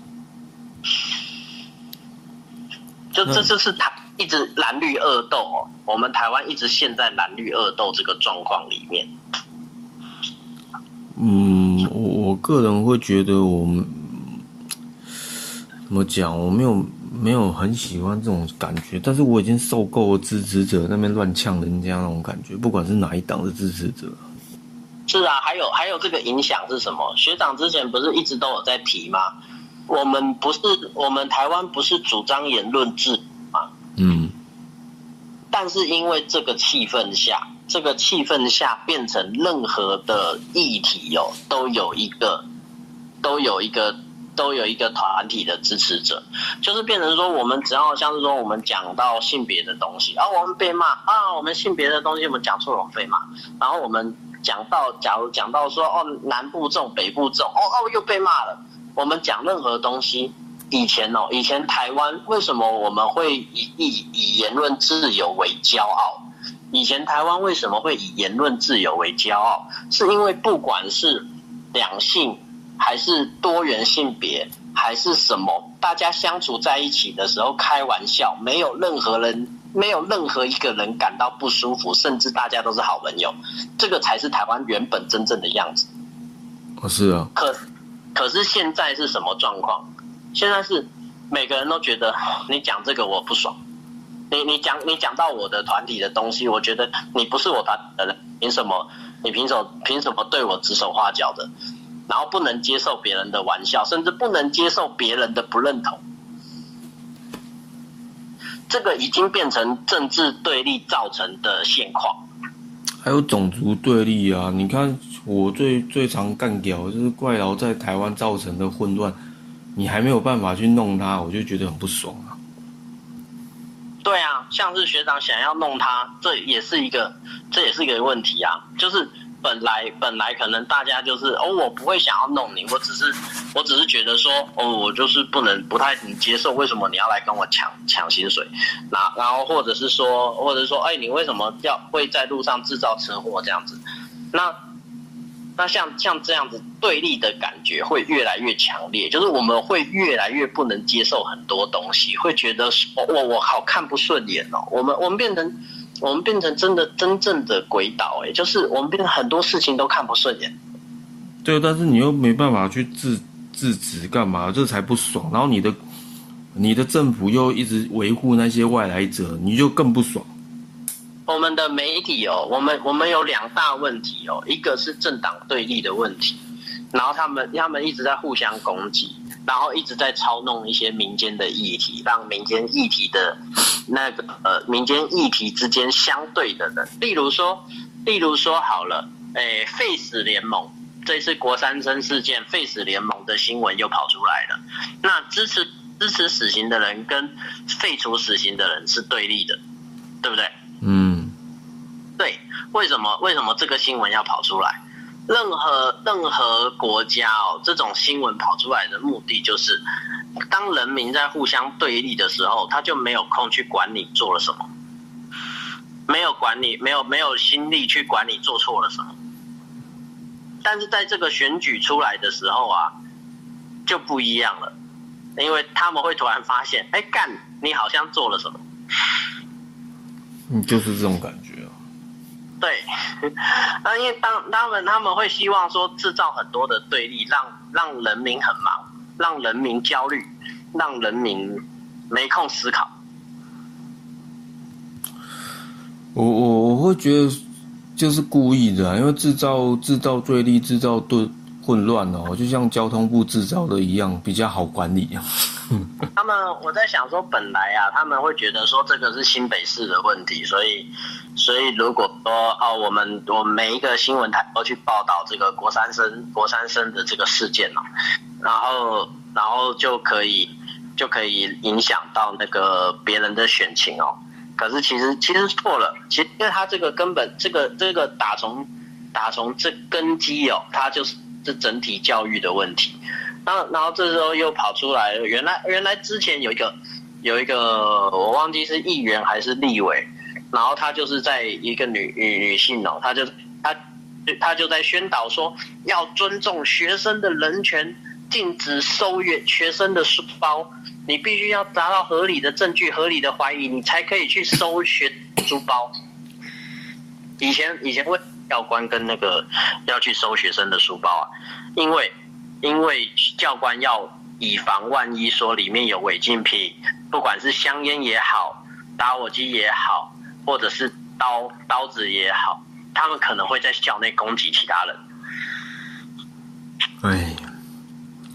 [3.12, 3.90] 就这就是他。
[4.16, 9.08] 一直蓝绿恶斗哦，我们台湾一直陷在蓝绿恶斗这个状况里面。
[11.16, 11.59] 嗯，
[12.30, 13.84] 我我个人会觉得，我们
[15.88, 24.06] 怎么讲，我没有没有很喜欢这种感觉，但是我已经受够了支持者那边乱呛人家那种感觉，不管是哪一党的支持者。
[25.08, 27.12] 是啊，还有还有这个影响是什么？
[27.16, 29.18] 学长之前不是一直都有在提吗？
[29.88, 30.60] 我们不是
[30.94, 33.70] 我们台湾不是主张言论自由吗？
[33.96, 34.30] 嗯，
[35.50, 42.44] 但是因为这个气氛下，这个气氛下变成任何的议题哦，都有一个，
[43.22, 43.94] 都有一个，
[44.34, 46.20] 都有一个团体的支持者，
[46.60, 53.18] 就是变成说，我们只要像是说，我们讲到性别的东西，啊，我们被骂啊，我们性别的东西我们讲错了被骂，
[53.60, 58.58] 然后我们讲到，假如讲到说，哦，南部重，北部重，哦哦，又被骂了，
[58.96, 60.32] 我们讲任何东西。
[60.72, 66.22] 以前哦，以前台湾为什么我们会以以以言论自由为骄傲？
[66.72, 69.68] 以前台湾为什么会以言论自由为骄傲？
[69.90, 71.26] 是因为不管是
[71.72, 72.38] 两性
[72.78, 83.34] 还是多元性别还是什么，大家相处在一起的时候开玩笑，没有任何人没有任何一个人感到不舒服，甚至大家都是好朋友，
[83.76, 85.86] 这个才是台湾原本真正的样子。
[86.80, 87.28] 哦，是啊。
[87.34, 87.54] 可
[88.14, 89.92] 可是现在是什么状况？
[90.32, 90.86] 现在是
[91.30, 92.14] 每个人都觉得
[92.48, 93.56] 你讲这个我不爽，
[94.30, 98.88] 你你讲你讲到我的团体的东西，我觉得你不是我团的人，凭什么
[99.24, 101.50] 你凭什么凭什么对我指手画脚的？
[102.08, 105.98] 然后不能接受别人的玩笑，甚至不能接受别人的不认同，
[108.68, 112.28] 这个已经变成政治对立造成的现况。
[113.00, 114.50] 还有种族对立啊！
[114.54, 119.12] 你看我最最常干掉就是怪佬在台湾造成的混乱。
[119.76, 122.29] 你还没有办法去弄他，我就觉得很不爽啊。
[124.02, 127.12] 对啊，像是学长想要弄他，这也是一个，
[127.50, 128.60] 这也是一个问题啊。
[128.78, 129.08] 就是
[129.42, 133.12] 本来本来可能大家就是哦，我不会想要弄你，我只是
[133.54, 138.46] 我只是觉得说哦，我就是不能不太能接受，为什么你要来跟我抢抢薪水？
[138.90, 143.78] 然然后或者是说，或者是说，哎，你为什么要会在路上制造车祸这样子？
[144.32, 144.54] 那。
[145.60, 152.70] 那像像这样子对立的感觉会越来越强烈，就是我们会越来越不能接受很多东西，会觉得
[153.06, 154.66] 我我好看不顺眼哦。
[154.70, 155.54] 我们我们变成
[156.00, 160.58] 我们变成真的真正的鬼岛哎，就是我们变成很多事情都看不顺眼。
[161.44, 163.20] 对，但是你又没办法去制
[163.52, 165.28] 制止干嘛，这才不爽。
[165.30, 165.74] 然后你的
[166.54, 170.24] 你的政府又一直维护那些外来者，你就更不爽。
[171.32, 176.36] 我们的媒体哦，我们我们有两大问题哦，一个是政党对立的问题，
[176.92, 179.14] 然后他们他们一直在互相攻击，
[179.46, 183.38] 然后一直在操弄一些民间的议题，让民间议题的
[183.86, 187.64] 那个呃民间议题之间相对的人，例如说，
[188.04, 190.68] 例如说好了，诶，废死联盟
[191.06, 194.60] 这次国三生事件，废死联盟的新闻又跑出来了，
[195.00, 195.64] 那支持
[196.00, 197.30] 支持死刑的人跟
[197.68, 199.56] 废除死刑的人是对立的，
[200.20, 200.44] 对不对？
[200.82, 201.19] 嗯，
[202.72, 204.82] 为什么为什么这个新闻要跑出来？
[205.28, 209.80] 任何任何国家哦，这种新闻跑出来的目的就是，
[210.50, 214.68] 当人民在互相对立的时候，他就没有空去管你做了什么，
[216.08, 219.14] 没有管你，没有没有心力去管你做错了什么。
[220.64, 222.92] 但是在这个选举出来的时候啊，
[223.86, 224.72] 就不一样了，
[225.38, 227.30] 因为他们会突然发现，哎，干，
[227.62, 228.58] 你好像做了什么。
[230.50, 231.49] 嗯，就是这种感觉。
[232.60, 232.84] 对，
[233.82, 237.42] 那 因为当他们他们会希望说制造很多的对立，让
[237.72, 238.72] 让人民很忙，
[239.16, 240.22] 让人民焦虑，
[240.74, 241.58] 让人民
[242.10, 242.88] 没空思考。
[246.12, 247.32] 我我我会觉得
[247.96, 251.28] 就是故意的、因为制造制造对立，制造对
[251.62, 255.22] 混乱哦，就像交通部制造的一样，比较好管理啊。
[256.16, 260.84] 他们我在想说，本来啊，他们会觉得说这个是新北市的问题，所以
[261.36, 267.82] 所以如果说哦，我们我每一个新闻台都去报道这个国三生国三生的这个事件嘛，
[268.42, 270.48] 然后然后就可以
[270.96, 274.18] 就可以影响到那个别人的选情哦。
[274.56, 278.66] 可是其实其实错了，其实他这个根本这个这个打从
[279.12, 282.94] 打从这根基哦，他就是这整体教育的问题。
[283.44, 286.74] 那然后这时候又跑出来了，原来原来之前有一个
[287.22, 290.06] 有一个我忘记是议员还是立委，
[290.52, 293.24] 然后他就是在一个女女女性哦，他就
[293.62, 293.74] 他
[294.38, 297.96] 他就在宣导说要尊重学生的人权，
[298.28, 300.70] 禁止收学学生的书包，
[301.08, 305.10] 你必须要达到合理的证据、合理的怀疑，你才可以去收学
[305.46, 305.90] 书包。
[307.38, 308.20] 以前以前为
[308.50, 309.46] 教官跟那个
[309.86, 311.24] 要去收学生的书包啊，
[311.76, 312.12] 因为
[312.60, 314.06] 因为教官要
[314.40, 316.74] 以防万一，说里面有违禁品，
[317.12, 318.66] 不管是香烟也好，
[318.98, 320.12] 打火机也好，
[320.44, 322.60] 或者是刀刀子也好，
[322.92, 324.96] 他们可能会在校内攻击其他人，
[327.02, 327.36] 哎，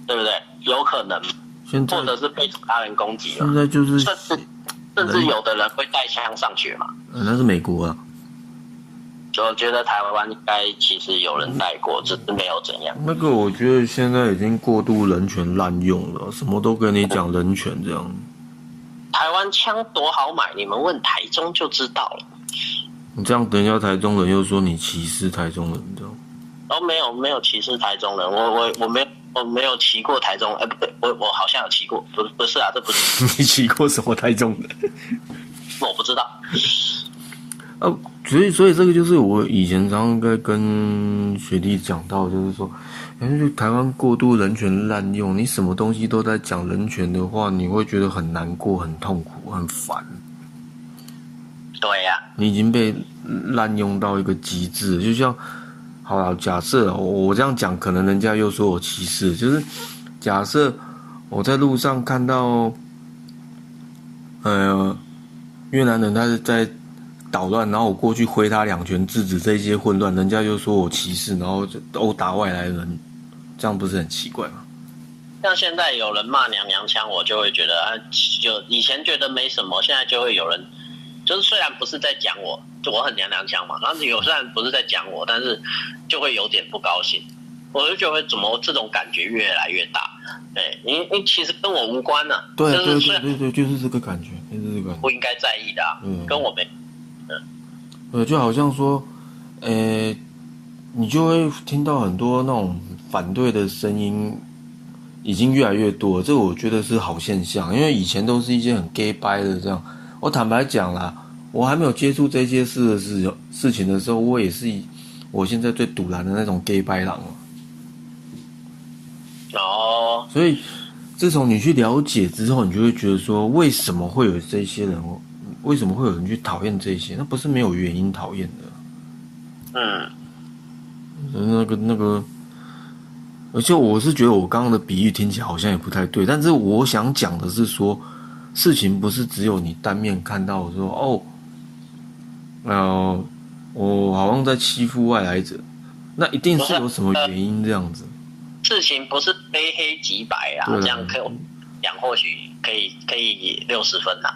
[0.08, 0.32] 对不对？
[0.62, 1.22] 有可能，
[1.70, 3.46] 现在或者是被其他人攻击了。
[3.46, 4.40] 现，在就是甚至
[4.96, 6.88] 甚至有的人会带枪上学嘛。
[7.14, 7.98] 呃那是美国啊，
[9.36, 12.96] 就觉得台湾应该其实有人带过，只是没有怎样。
[13.06, 18.16] 那个我觉得现在已经过度人权滥用了，什么都跟你讲人权这样。
[19.12, 22.26] 台湾枪多好买，你们问台中就知道了。
[23.14, 26.18] 你这样等一下台中人又说你歧视台中人，这样。
[26.70, 34.94] 哦，没有没有歧视台中人，我我我没有我没有骑过台中，哎不对，我我好像有骑过，不不是啊，这不是， 你骑过什么台中人？
[35.82, 36.26] 我不知道。
[37.80, 37.94] 啊，
[38.26, 42.72] 所以所以这个就是我以前常常在跟学弟讲到，就是说，
[43.20, 50.04] 哎，就台湾过度人权滥用，你什么东西都在讲人权的话，你会觉得很难过、很痛苦、很烦。
[51.82, 52.96] 对呀、你已经被
[53.48, 55.36] 滥用到一个极致，就像，
[56.02, 59.62] 好了，假设我我这样讲，可能人家又说我歧视，就是
[60.20, 60.74] 假设
[61.30, 62.74] 我在路上看到，
[64.44, 64.98] 呃，
[65.72, 66.68] 越南人他是在
[67.32, 73.00] 捣乱，然后我过去挥他两拳制止这些混乱，人家就说我歧视，然后就殴打外来人，
[73.58, 74.64] 这样不是很奇怪吗？
[75.44, 77.94] 像现在有人骂娘娘腔，我就会觉得啊，
[78.42, 80.60] 就以前觉得没什么，现在就会有人，
[81.26, 85.62] 就是虽然不是在讲我，就我很娘娘腔嘛，然后有虽然不是在讲我，但是
[86.08, 87.22] 就会有点不高兴，
[87.74, 90.10] 我就觉得怎么这种感觉越来越大，
[90.56, 95.02] 对，因为因其实跟我无关呢、对对对对对，就是这个感觉，就是这个感觉。
[95.02, 96.68] 不应该在意的、啊，嗯跟我没
[98.16, 99.04] 呃，就好像说，
[99.60, 100.16] 呃，
[100.94, 104.34] 你就会听到很多那种反对的声音，
[105.22, 106.24] 已经越来越多了。
[106.24, 109.84] 这我觉得是好现象，因为以前都是一些很 gay 掰的这样。
[110.22, 111.14] 我坦白讲啦，
[111.52, 114.86] 我还没有接触这些事的事事情的时候，我也是以
[115.32, 117.28] 我现在最堵然的那种 gay 掰狼哦。
[119.60, 120.60] 哦，所以，
[121.18, 124.98] 自从你去了解之后，你就会觉得说，为什么会有这些人？
[125.66, 127.16] 为什么会有人去讨厌这些？
[127.18, 128.64] 那不是没有原因讨厌的。
[129.74, 130.10] 嗯，
[131.34, 132.24] 那个那个，
[133.52, 138.00] 而且我是觉得我刚刚的比喻听起来好像也不太对，但是我想讲的是说，
[138.54, 141.22] 事情不是只有你单面看到说哦，
[142.64, 143.26] 呃，
[143.74, 145.60] 我好像在欺负外来者，
[146.16, 148.06] 那一定是有什么原因这样子。
[148.64, 151.22] 事情不是非黑即白啊，对这样可以
[151.84, 154.30] 讲，或许可以可以六十分呐、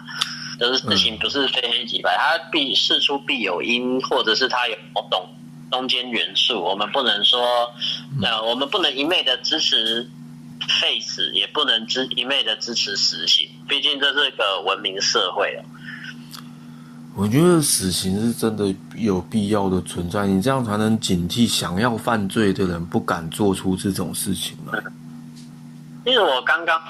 [0.60, 5.26] 就是事情不是非黑即白，它必事出必有因，或者是它有某种
[5.70, 7.40] 中间元素，我们不能说，
[8.22, 10.06] 呃，我们不能一昧的支持
[10.80, 15.64] 废死，也不能支一昧的支持死刑，毕竟这是个文明社会哦。
[17.16, 24.78] 我觉得死刑是真的有必要的存在，你这样才能警惕想要犯罪的人不敢做出这种事情来。
[26.04, 26.80] 因为我刚刚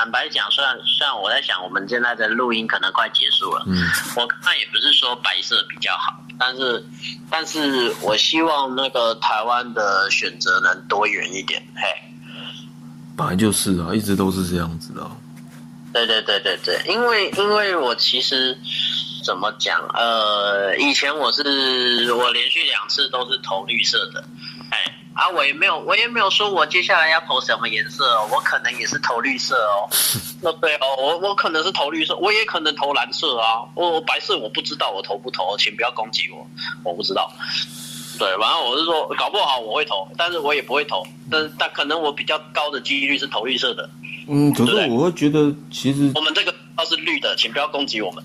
[0.00, 3.76] 坦白讲，虽然虽然我在想，我们现在的录音可能快结束了，嗯，
[4.16, 6.82] 我刚刚也不是说白色比较好，但是
[7.28, 11.82] 但是我希望那个台湾的选择能多元一点，嘿。
[13.14, 15.10] 本来就是啊，一直都是这样子的啊、
[15.92, 18.56] 对对对对对，因为因为我其实
[19.24, 24.24] 怎么讲，呃，以前我是我连续两次都是投绿色的，
[24.70, 29.90] 哎，啊，我也没有我也没有说我接下来要投什么颜色哦，我可能也是投绿色哦，
[30.40, 36.46] 那对哦，我我可能是投绿色，我也可能投蓝色啊，我我白色我不知道我投不投，请不要攻击我，
[36.84, 37.30] 我不知道。
[38.20, 43.88] 对，然后我是说，搞不好我会投，但是我也不会投，但但可能我比较高的几率是投绿色的。
[44.28, 48.22] 嗯，可是我会觉得，其实我们这个要是绿的，请不要攻击我们。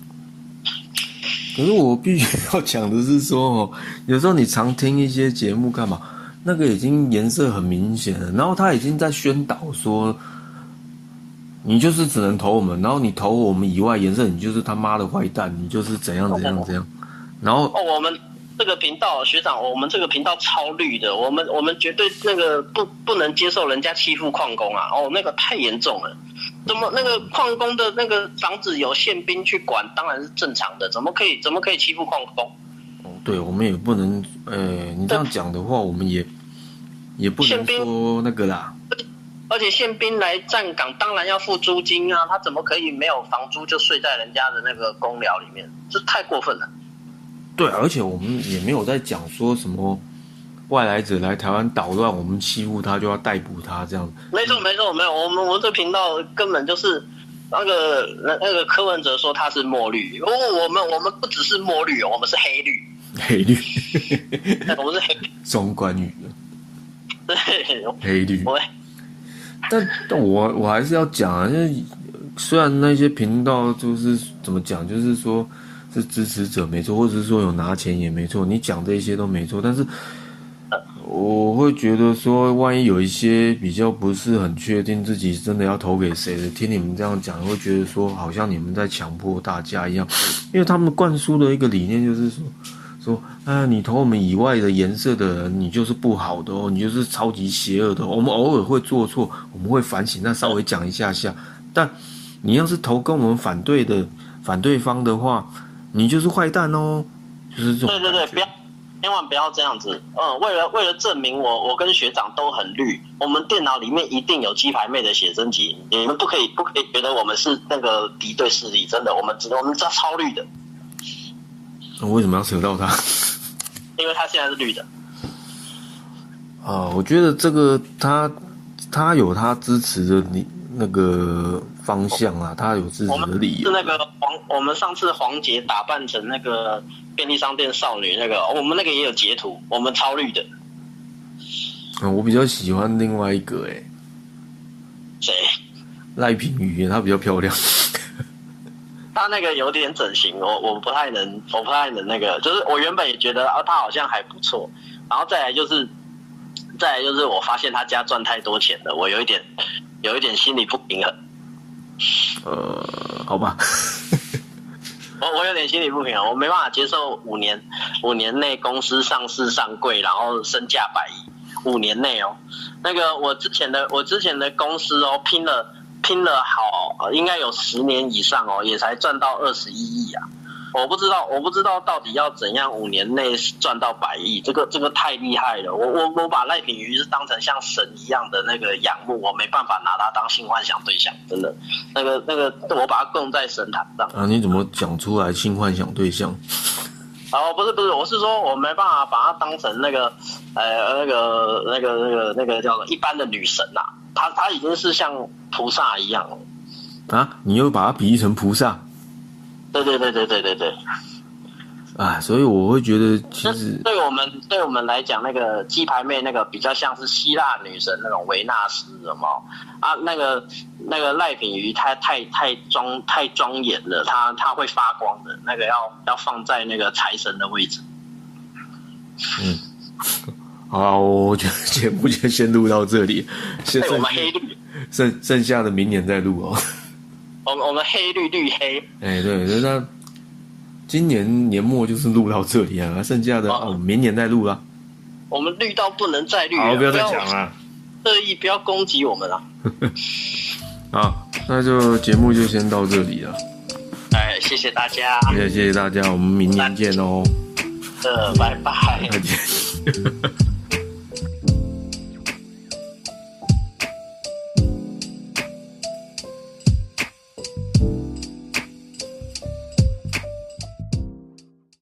[1.56, 3.72] 可是我必须要讲的是说哦，
[4.08, 6.02] 有时候你常听一些节目干嘛？
[6.44, 10.14] 那个已经颜色很明显了，然后他已经在宣导说，
[11.64, 16.86] 你就是只能投我们，然后你投我们以外颜色，你就是他妈的坏蛋，你就是怎样怎样怎样。
[17.42, 18.14] 然后哦，我们
[18.58, 24.88] 这个频道学长，我们这个频道超绿的，我们我们绝对那个不不能接受人家欺负矿工啊！
[24.94, 26.16] 哦，那个太严重了。
[26.66, 32.46] 怎么那个矿工的那个房子有宪兵去管，当然是正常的，怎么可以怎么可以欺负矿工？
[33.04, 34.58] 哦对我们也不能，呃，
[34.98, 36.26] 你这样讲的话，我们也
[37.18, 38.74] 也不能说那个啦。
[39.48, 45.70] 而且宪兵来站岗，当然要付租金啊，他怎么可以没有房租就睡在人家的那个公寮里面？
[45.90, 46.68] 这太过分了。
[47.56, 50.00] 对，而且我们也没有在讲说什么
[50.70, 54.12] 外来者来台湾捣乱，我们欺负他就要逮捕他这样。
[54.32, 57.02] 没错，没错，没有，我们我们这频道根本就是
[57.52, 60.28] 那个那那个柯文哲说他是墨绿，哦，
[60.64, 62.84] 我们我们不只是墨绿哦，我们是黑绿，
[63.20, 63.56] 黑绿，
[64.78, 66.14] 我们是黑绿， 双关语
[67.28, 67.36] 对，
[68.02, 68.44] 黑绿。
[69.70, 71.84] 但但我我还是要讲啊，因为
[72.38, 75.48] 虽然那些频道就是怎么讲，就是说
[75.96, 79.86] 是支持者没错，或者是说有拿钱也没错，你讲这些都没错，但是
[81.08, 90.08] 我会觉得说，万一有一些比较不是很确定自己真的要投给谁的，听你们这样讲，会觉得说好像你们在强迫大家一样，
[90.54, 92.44] 因为他们灌输的一个理念就是说。
[93.06, 98.04] 说，啊，你投我们以外的颜色的人，你就是不好的哦，你就是超级邪恶的。
[98.04, 101.32] 我们偶尔会做错，我们会反省，那稍微讲一下下。
[101.72, 101.88] 但
[102.42, 104.04] 你要是投跟我们反对的
[104.42, 105.48] 反对方的话，
[105.98, 107.04] 你就是坏蛋哦，
[107.56, 108.46] 就是这种对对对，不要，
[109.02, 110.02] 千万不要这样子。
[110.14, 120.46] 嗯，为了为了证明我我跟学长都很绿，我们电脑里面一定有鸡排妹的写真集，你们不可以不可以觉得我们是那个敌对势力，真的，我们只我们这超绿的，
[122.02, 122.94] 那为什么要扯到他？
[123.98, 124.86] 因为他现在是绿的。
[126.66, 128.30] 啊，我觉得这个他
[128.92, 133.70] 他有他支持的你那个方向啊，他有自己的理由。
[133.70, 136.84] 是那个黄，我们上次黄杰打扮成那个
[137.16, 140.44] 便利商店少女那个，我们那个也有截图，我们超绿的。
[142.02, 143.86] 嗯，我比较喜欢另外一个诶、
[145.22, 145.32] 谁？
[146.16, 147.54] 赖品妤，她比较漂亮。
[149.14, 154.70] 她那个有点整形，我我不太能，我不太能那个，就是我原本也觉得啊，她好像还不错，
[155.10, 155.88] 然后再来就是，
[156.80, 159.42] 再来就是我发现她家赚太多钱了，我有一点
[160.02, 161.14] 有一点心理不平衡，
[162.44, 163.58] 呃，好吧，
[165.22, 167.64] 我我有点心理不平衡，我没办法接受五年
[168.04, 172.36] 五年内公司上市上柜，然后身价百亿，五年内哦，
[172.84, 175.74] 那个我之前的我之前的公司哦，拼了
[176.04, 180.24] 拼了好，应该有十年以上哦，也才赚到二十一亿啊。
[180.76, 185.74] 我不知道，我不知道到底要怎样五年内赚到百亿，这个这个太厉害了。
[185.74, 191.56] 我我我把赖品妤是当成像神一样的那个仰慕，我没办法拿他当性幻想对象，真的。
[191.94, 194.06] 那个那个，我把他供在神坛上。
[194.14, 196.30] 啊，你怎么讲出来性幻想对象？
[197.32, 200.12] 哦， 不是不是，我是说我没办法把她当成那个，
[200.56, 203.82] 呃，那个那个那个那个叫做一般的女神呐、
[204.14, 207.18] 她她已经是像菩萨一样了。
[207.18, 208.78] 啊，你又把它比喻成菩萨？
[209.84, 210.74] 对对对对对对对。
[211.98, 219.26] 啊，所以我会觉得其实对我们对我们来讲，那个鸡排妹那个比较像是希腊女神那种维纳斯，什么
[219.80, 219.96] 啊？
[220.04, 220.46] 那个
[220.90, 225.74] 那个赖品瑜，她太太庄太庄严了，她她会发光的，那个要
[226.08, 227.80] 要放在那个财神的位置。
[229.42, 229.58] 嗯，
[230.68, 233.26] 好，我觉得节目就先录到这里，
[233.64, 234.58] 剩对我们黑绿，
[234.92, 236.58] 剩剩下的明年再录哦。
[237.46, 239.86] 我们我们黑绿绿黑，哎，对，那
[240.88, 244.60] 今年年末就是录到这里啊，剩下的哦哦，明年再录啦。
[245.30, 247.54] 我们绿到不能再绿了，好，不要再讲了。
[248.04, 249.42] 恶意不要攻击我们了。
[250.92, 253.36] 好，那就节目就先到这里了，
[254.12, 257.24] 哎，谢谢大家，也谢谢大家，我们明年见哦。
[258.04, 259.08] 呃，拜拜。
[259.12, 259.36] 再见。